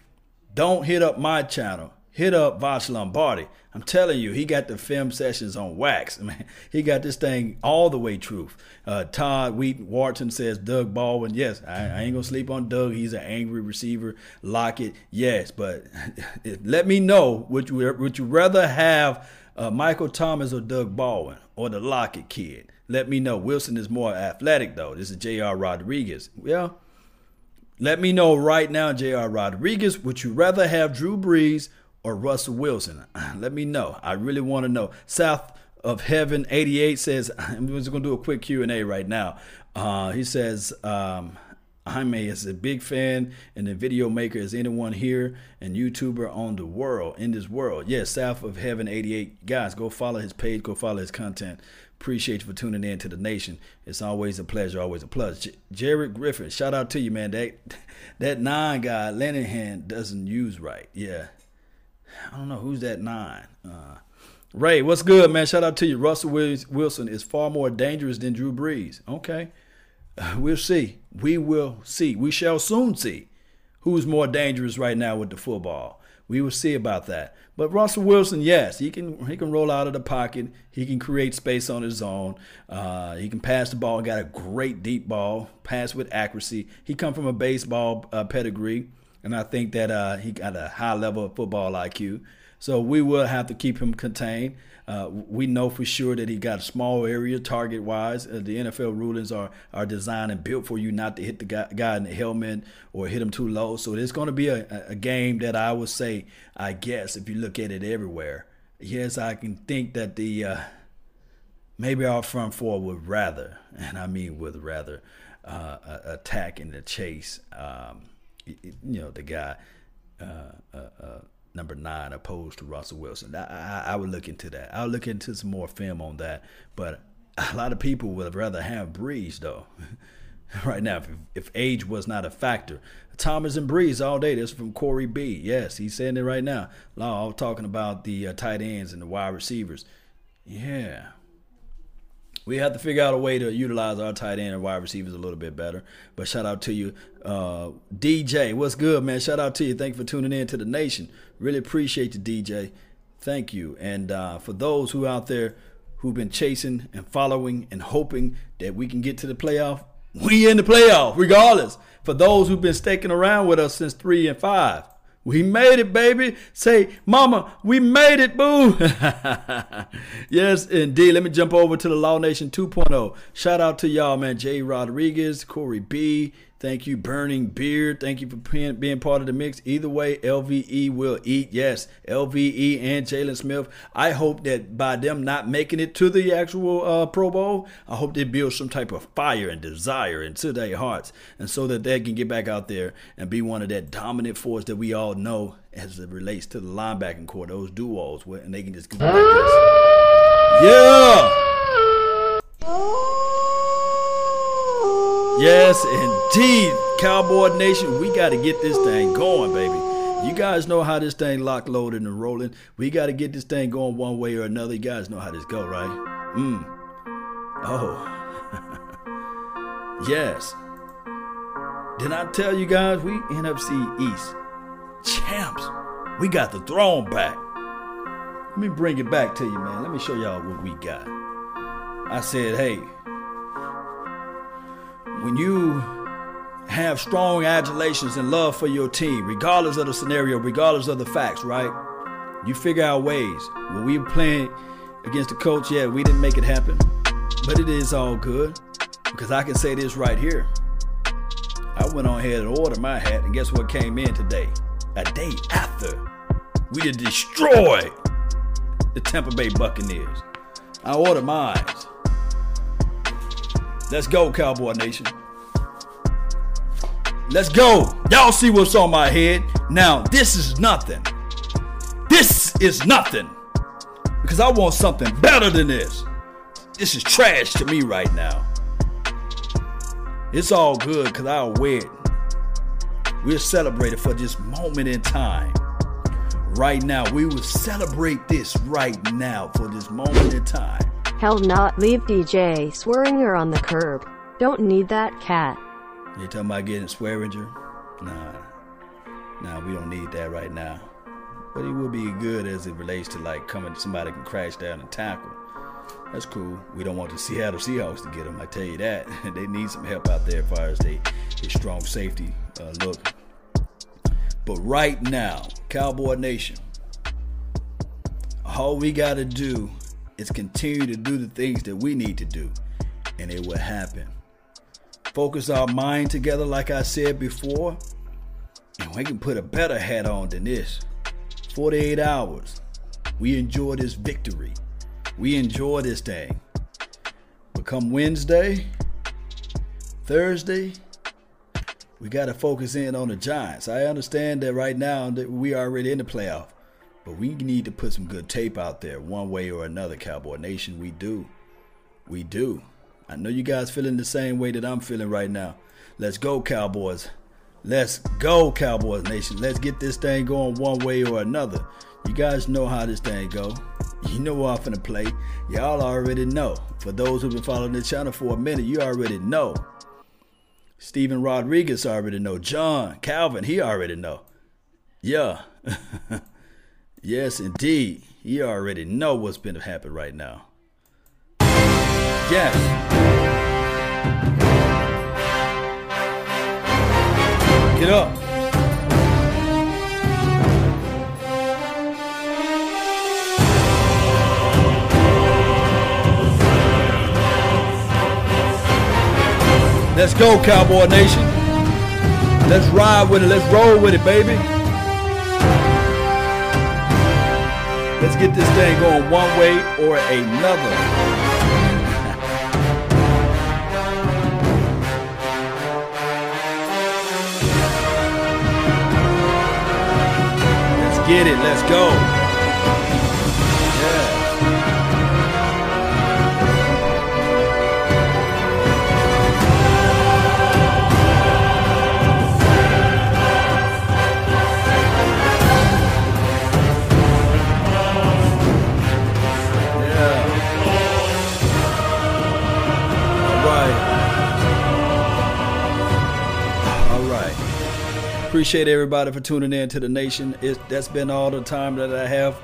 [0.59, 1.93] don't hit up my channel.
[2.11, 3.47] Hit up Voch Lombardi.
[3.73, 6.19] I'm telling you, he got the film sessions on wax.
[6.21, 8.57] Man, he got this thing all the way truth.
[8.85, 11.33] Uh, Todd Wheat Wharton says Doug Baldwin.
[11.33, 12.95] Yes, I, I, ain't gonna sleep on Doug.
[12.95, 14.17] He's an angry receiver.
[14.43, 14.95] Lockett.
[15.13, 15.85] Yes, but
[16.65, 21.39] let me know would you would you rather have uh, Michael Thomas or Doug Baldwin
[21.55, 22.73] or the Lockett kid?
[22.89, 23.37] Let me know.
[23.37, 24.97] Wilson is more athletic though.
[24.97, 25.57] This is J.R.
[25.57, 26.31] Rodriguez.
[26.37, 26.81] Well.
[27.81, 29.29] Let me know right now, J.R.
[29.29, 30.01] Rodriguez.
[30.01, 31.69] Would you rather have Drew Brees
[32.03, 33.05] or Russell Wilson?
[33.37, 34.01] Let me know.
[34.03, 34.91] I really want to know.
[35.07, 39.39] South of Heaven 88 says, I'm just going to do a quick Q&A right now.
[39.77, 41.39] Uh, he says, um,
[41.87, 46.57] Jaime is a big fan and a video maker as anyone here and YouTuber on
[46.57, 47.87] the world, in this world.
[47.87, 49.47] Yes, South of Heaven 88.
[49.47, 51.61] Guys, go follow his page, go follow his content.
[52.01, 53.59] Appreciate you for tuning in to the nation.
[53.85, 55.41] It's always a pleasure, always a plus.
[55.41, 57.33] J- Jared Griffin, shout out to you, man.
[57.33, 57.59] That
[58.19, 60.89] that nine guy, Lenihan, doesn't use right.
[60.93, 61.27] Yeah.
[62.33, 63.47] I don't know who's that nine.
[63.65, 63.97] Uh,
[64.55, 65.47] Ray, what's good, man?
[65.47, 65.99] Shout out to you.
[65.99, 69.01] Russell Wilson is far more dangerous than Drew Brees.
[69.09, 69.49] Okay.
[70.17, 70.99] Uh, we'll see.
[71.13, 72.17] We will see.
[72.17, 73.29] We shall soon see
[73.81, 76.01] who's more dangerous right now with the football.
[76.29, 77.35] We will see about that.
[77.59, 80.47] But Russell Wilson, yes, he can he can roll out of the pocket.
[80.71, 82.37] He can create space on his own.
[82.69, 84.01] Uh, he can pass the ball.
[84.01, 86.69] Got a great deep ball, pass with accuracy.
[86.85, 88.87] He come from a baseball uh, pedigree,
[89.25, 92.21] and I think that uh, he got a high level of football IQ.
[92.59, 94.57] So we will have to keep him contained.
[94.89, 98.27] Uh, we know for sure that he got a small area target wise.
[98.27, 101.45] Uh, the NFL rulings are are designed and built for you not to hit the
[101.45, 103.77] guy, guy in the helmet or hit him too low.
[103.77, 106.25] So it's going to be a, a game that I would say,
[106.57, 108.47] I guess, if you look at it everywhere,
[108.81, 110.61] yes, I can think that the uh,
[111.77, 115.03] maybe our front four would rather, and I mean would rather,
[115.45, 117.41] uh, attack in the chase.
[117.55, 118.07] Um,
[118.47, 119.57] you know, the guy.
[120.19, 121.21] Uh, uh,
[121.59, 123.35] number nine opposed to Russell Wilson.
[123.35, 124.71] I, I, I would look into that.
[124.73, 126.45] I'll look into some more film on that.
[126.77, 127.01] But
[127.37, 129.67] a lot of people would rather have Brees though.
[130.65, 132.81] right now, if, if, age was not a factor,
[133.19, 134.37] Thomas and Brees all day.
[134.37, 135.39] This from Corey B.
[135.43, 136.71] Yes, he's saying it right now.
[136.95, 139.85] Law talking about the uh, tight ends and the wide receivers.
[140.47, 141.09] Yeah,
[142.49, 145.13] we have to figure out a way to utilize our tight end and wide receivers
[145.13, 145.85] a little bit better.
[146.17, 148.55] But shout out to you, uh, DJ.
[148.55, 149.21] What's good, man?
[149.21, 149.75] Shout out to you.
[149.75, 151.11] Thank you for tuning in to the nation.
[151.39, 152.71] Really appreciate you, DJ.
[153.21, 153.77] Thank you.
[153.79, 155.57] And uh, for those who out there
[155.99, 159.85] who've been chasing and following and hoping that we can get to the playoff,
[160.15, 161.77] we in the playoff regardless.
[162.03, 164.85] For those who've been sticking around with us since three and five.
[165.29, 166.37] We made it, baby.
[166.55, 168.79] Say, Mama, we made it, boo.
[170.31, 171.13] yes, indeed.
[171.13, 173.15] Let me jump over to the Law Nation 2.0.
[173.35, 174.39] Shout out to y'all, man.
[174.39, 178.01] Jay Rodriguez, Corey B, Thank you, Burning Beard.
[178.01, 179.63] Thank you for being part of the mix.
[179.65, 181.53] Either way, LVE will eat.
[181.53, 183.69] Yes, LVE and Jaylon Smith.
[183.95, 187.95] I hope that by them not making it to the actual uh, Pro Bowl, I
[187.95, 191.85] hope they build some type of fire and desire into their hearts, and so that
[191.85, 194.93] they can get back out there and be one of that dominant force that we
[194.93, 198.93] all know as it relates to the linebacking core, those duos, and they can just
[198.95, 199.53] like this.
[200.61, 201.45] Yeah.
[205.39, 206.73] Yes, indeed.
[206.99, 209.79] Cowboy Nation, we got to get this thing going, baby.
[210.27, 212.55] You guys know how this thing locked, loaded, and rolling.
[212.77, 214.75] We got to get this thing going one way or another.
[214.75, 216.35] You guys know how this go, right?
[216.37, 216.65] Mm.
[217.65, 218.15] Oh.
[220.09, 220.55] yes.
[222.01, 224.35] Did I tell you guys we NFC East
[225.05, 225.63] champs?
[226.21, 227.37] We got the throne back.
[228.51, 229.85] Let me bring it back to you, man.
[229.85, 231.07] Let me show y'all what we got.
[232.11, 232.81] I said, hey,
[235.23, 235.81] when you
[236.69, 241.07] have strong adulations and love for your team, regardless of the scenario, regardless of the
[241.07, 241.71] facts, right?
[242.47, 243.43] You figure out ways.
[243.71, 244.49] When we were playing
[245.05, 246.79] against the coach, yeah, we didn't make it happen.
[247.47, 248.61] But it is all good.
[249.05, 250.47] Because I can say this right here.
[251.77, 254.49] I went on ahead and ordered my hat, and guess what came in today?
[254.97, 256.11] A day after
[256.73, 257.93] we destroyed
[258.95, 260.23] the Tampa Bay Buccaneers.
[260.85, 261.65] I ordered mine.
[263.91, 265.07] Let's go, Cowboy Nation.
[267.31, 267.95] Let's go.
[268.11, 269.43] Y'all see what's on my head.
[269.71, 271.03] Now, this is nothing.
[272.09, 273.29] This is nothing.
[274.23, 276.05] Because I want something better than this.
[276.79, 278.47] This is trash to me right now.
[280.33, 281.91] It's all good because I'll wear it.
[283.25, 285.53] We're celebrating for this moment in time.
[286.57, 290.83] Right now, we will celebrate this right now for this moment in time.
[291.19, 294.09] Hell not leave DJ Swearinger on the curb.
[294.39, 295.59] Don't need that cat.
[296.17, 297.53] You talking about getting Swearinger?
[298.01, 298.35] Nah.
[299.43, 300.81] Nah, we don't need that right now.
[301.57, 304.79] But he would be good as it relates to like coming somebody can crash down
[304.79, 305.29] and tackle.
[306.13, 306.57] That's cool.
[306.77, 308.41] We don't want the Seattle Seahawks to get him.
[308.41, 309.09] I tell you that.
[309.35, 311.01] they need some help out there as far as they,
[311.43, 313.13] they strong safety uh, look.
[314.45, 316.59] But right now, Cowboy Nation,
[318.45, 319.69] all we got to do
[320.19, 322.51] is continue to do the things that we need to do,
[323.19, 324.09] and it will happen.
[325.15, 327.77] Focus our mind together, like I said before,
[328.81, 330.81] and we can put a better hat on than this.
[331.55, 332.61] 48 hours.
[333.19, 334.53] We enjoy this victory.
[335.17, 336.41] We enjoy this thing.
[337.53, 338.67] But come Wednesday,
[340.05, 340.73] Thursday,
[342.01, 343.67] we got to focus in on the Giants.
[343.67, 346.47] I understand that right now that we are already in the playoff,
[347.09, 349.97] but we need to put some good tape out there, one way or another.
[349.97, 351.27] Cowboy Nation, we do,
[352.07, 352.61] we do.
[353.09, 355.55] I know you guys feeling the same way that I'm feeling right now.
[355.97, 357.09] Let's go, Cowboys.
[357.65, 359.39] Let's go, Cowboys Nation.
[359.39, 361.67] Let's get this thing going one way or another.
[362.07, 363.55] You guys know how this thing go.
[364.11, 365.07] You know what I'm finna play.
[365.49, 366.57] Y'all already know.
[366.81, 369.55] For those who've been following the channel for a minute, you already know.
[370.77, 372.37] Steven Rodriguez already know.
[372.37, 374.25] John, Calvin, he already know.
[375.01, 375.41] Yeah.
[377.03, 378.03] yes, indeed.
[378.23, 380.47] You already know what's been happening right now.
[382.31, 382.55] Yes.
[387.79, 388.29] Get up.
[399.97, 401.23] Let's go, Cowboy Nation.
[402.49, 403.27] Let's ride with it.
[403.27, 404.58] Let's roll with it, baby.
[408.01, 410.71] Let's get this thing going one way or another.
[420.79, 421.37] Let's get it.
[421.39, 422.18] Let's go.
[448.29, 450.37] Appreciate everybody for tuning in to the nation.
[450.43, 452.39] It, that's been all the time that I have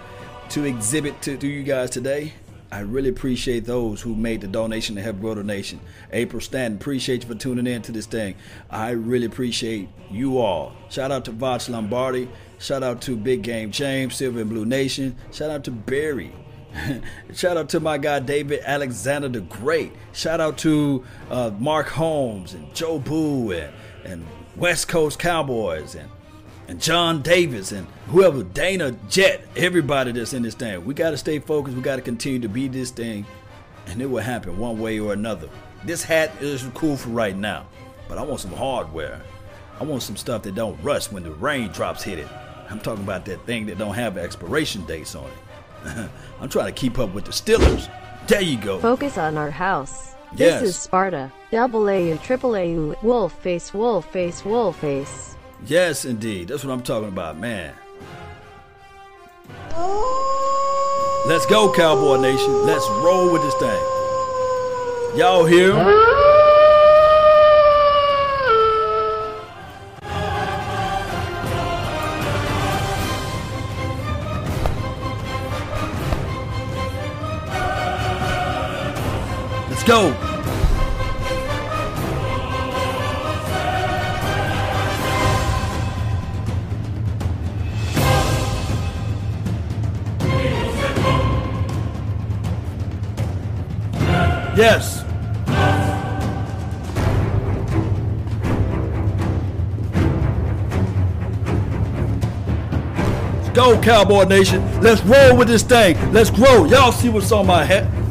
[0.49, 2.33] to exhibit to, to you guys today.
[2.73, 5.81] I really appreciate those who made the donation to help grow the nation.
[6.11, 8.35] April Stanton, appreciate you for tuning in to this thing.
[8.71, 10.73] I really appreciate you all.
[10.89, 12.31] Shout out to Voch Lombardi.
[12.59, 15.15] Shout out to Big Game James, Silver and Blue Nation.
[15.33, 16.33] Shout out to Barry.
[17.35, 19.93] Shout out to my guy David Alexander the Great.
[20.15, 23.71] Shout out to uh, Mark Holmes and Joe Boo and,
[24.05, 24.27] and
[24.57, 26.09] West Coast Cowboys and
[26.67, 30.85] and John Davis and whoever Dana Jet, everybody that's in this thing.
[30.85, 31.77] We got to stay focused.
[31.77, 33.27] We got to continue to be this thing,
[33.87, 35.49] and it will happen one way or another.
[35.85, 37.67] This hat is cool for right now,
[38.09, 39.21] but I want some hardware.
[39.79, 42.29] I want some stuff that don't rust when the raindrops hit it.
[42.71, 46.11] I'm talking about that thing that don't have expiration dates on it.
[46.41, 47.91] I'm trying to keep up with the Steelers.
[48.27, 48.79] There you go.
[48.79, 50.14] Focus on our house.
[50.37, 50.61] Yes.
[50.61, 51.31] This is Sparta.
[51.51, 55.37] Double A U, triple A wolf face, wolf face, wolf face.
[55.67, 56.49] Yes, indeed.
[56.49, 57.73] That's what I'm talking about, man.
[61.27, 62.67] Let's go, Cowboy Nation.
[62.67, 63.83] Let's roll with this thing.
[65.17, 65.73] Y'all hear?
[79.87, 80.15] go!
[94.57, 95.03] Yes!
[103.37, 104.63] Let's go, Cowboy Nation.
[104.81, 105.97] Let's roll with this thing.
[106.13, 106.67] Let's grow.
[106.67, 108.04] Y'all see what's on my head.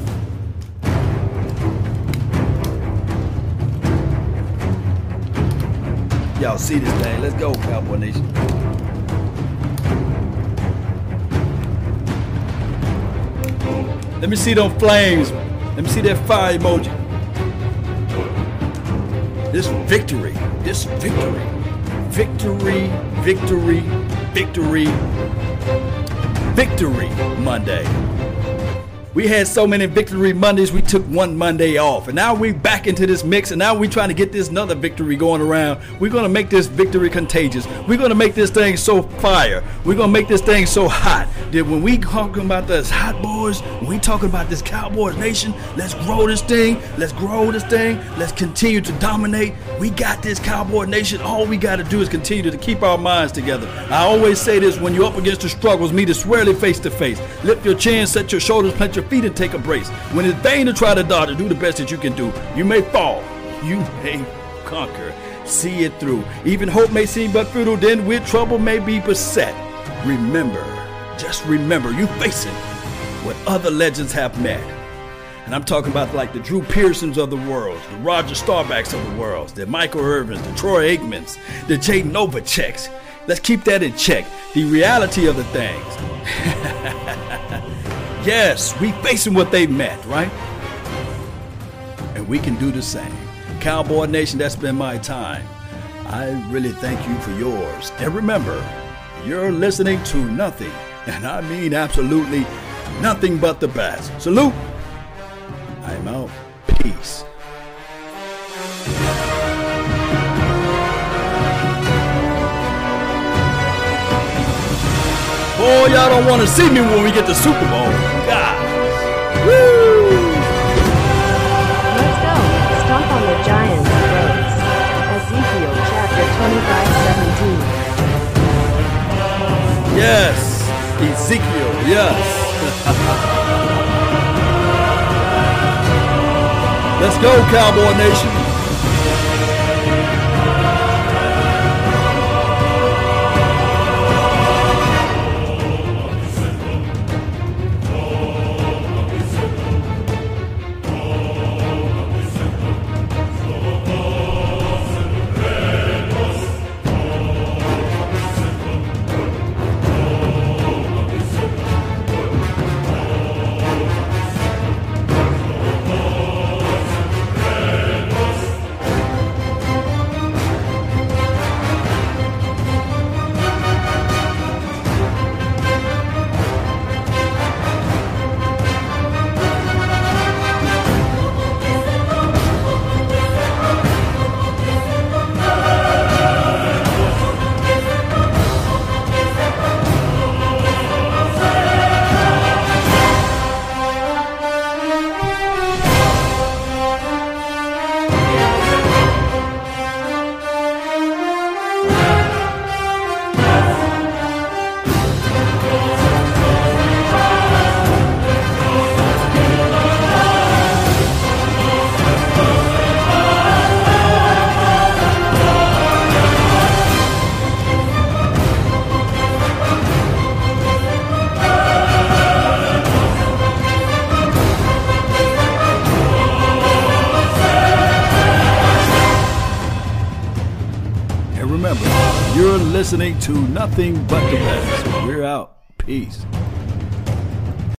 [6.43, 7.21] Y'all see this thing.
[7.21, 8.33] Let's go, Cowboy Nation.
[14.19, 15.31] Let me see them flames.
[15.31, 16.91] Let me see that fire emoji.
[19.53, 20.33] This victory,
[20.63, 21.45] this victory,
[22.09, 22.89] victory,
[23.23, 23.79] victory,
[24.33, 24.87] victory,
[26.55, 28.12] victory Monday.
[29.15, 32.07] We had so many victory Mondays, we took one Monday off.
[32.07, 34.73] And now we're back into this mix, and now we're trying to get this another
[34.73, 35.81] victory going around.
[35.99, 37.67] We're gonna make this victory contagious.
[37.87, 39.63] We're gonna make this thing so fire.
[39.85, 43.61] We're gonna make this thing so hot that when we talking about this hot boys,
[43.61, 47.99] when we talking about this Cowboys nation, let's grow this thing, let's grow this thing,
[48.17, 49.53] let's continue to dominate.
[49.79, 51.21] We got this Cowboy nation.
[51.21, 53.67] All we gotta do is continue to keep our minds together.
[53.91, 56.89] I always say this when you're up against the struggles, meet it squarely face to
[56.89, 57.21] face.
[57.43, 59.89] Lift your chin, set your shoulders, plant your feet and take a brace.
[60.13, 62.31] When it's vain to try to dodge do the best that you can do.
[62.55, 63.23] You may fall,
[63.63, 64.25] you may
[64.65, 65.13] conquer.
[65.45, 66.23] See it through.
[66.45, 69.53] Even hope may seem but futile, then with trouble may be beset.
[70.05, 70.63] Remember,
[71.17, 72.53] just remember, you facing
[73.25, 74.61] what other legends have met.
[75.45, 79.05] And I'm talking about like the Drew Pearsons of the world, the Roger Staubachs of
[79.05, 81.37] the world, the Michael Irvins, the Troy Aikmans,
[81.67, 82.89] the Jay Novaceks.
[83.27, 84.25] Let's keep that in check.
[84.53, 85.83] The reality of the things.
[88.25, 90.31] Yes, we facing what they met, right?
[92.15, 93.13] And we can do the same.
[93.59, 95.45] Cowboy Nation, that's been my time.
[96.05, 97.91] I really thank you for yours.
[97.97, 98.63] And remember,
[99.25, 100.71] you're listening to nothing,
[101.05, 102.45] and I mean absolutely
[103.01, 104.09] nothing but the best.
[104.21, 104.53] Salute.
[105.83, 106.29] I'm out.
[106.79, 107.25] Peace.
[115.63, 117.87] Boy, y'all don't want to see me when we get to Super Bowl.
[118.27, 118.59] God.
[119.47, 120.11] Woo!
[121.95, 122.35] Let's go.
[122.83, 124.59] Stomp on the Giants' throats.
[125.15, 127.63] Ezekiel chapter 25 17.
[129.95, 130.67] Yes.
[130.99, 132.19] Ezekiel, yes.
[136.99, 138.42] Let's go, Cowboy Nation.
[232.83, 234.92] Listening to nothing but the best.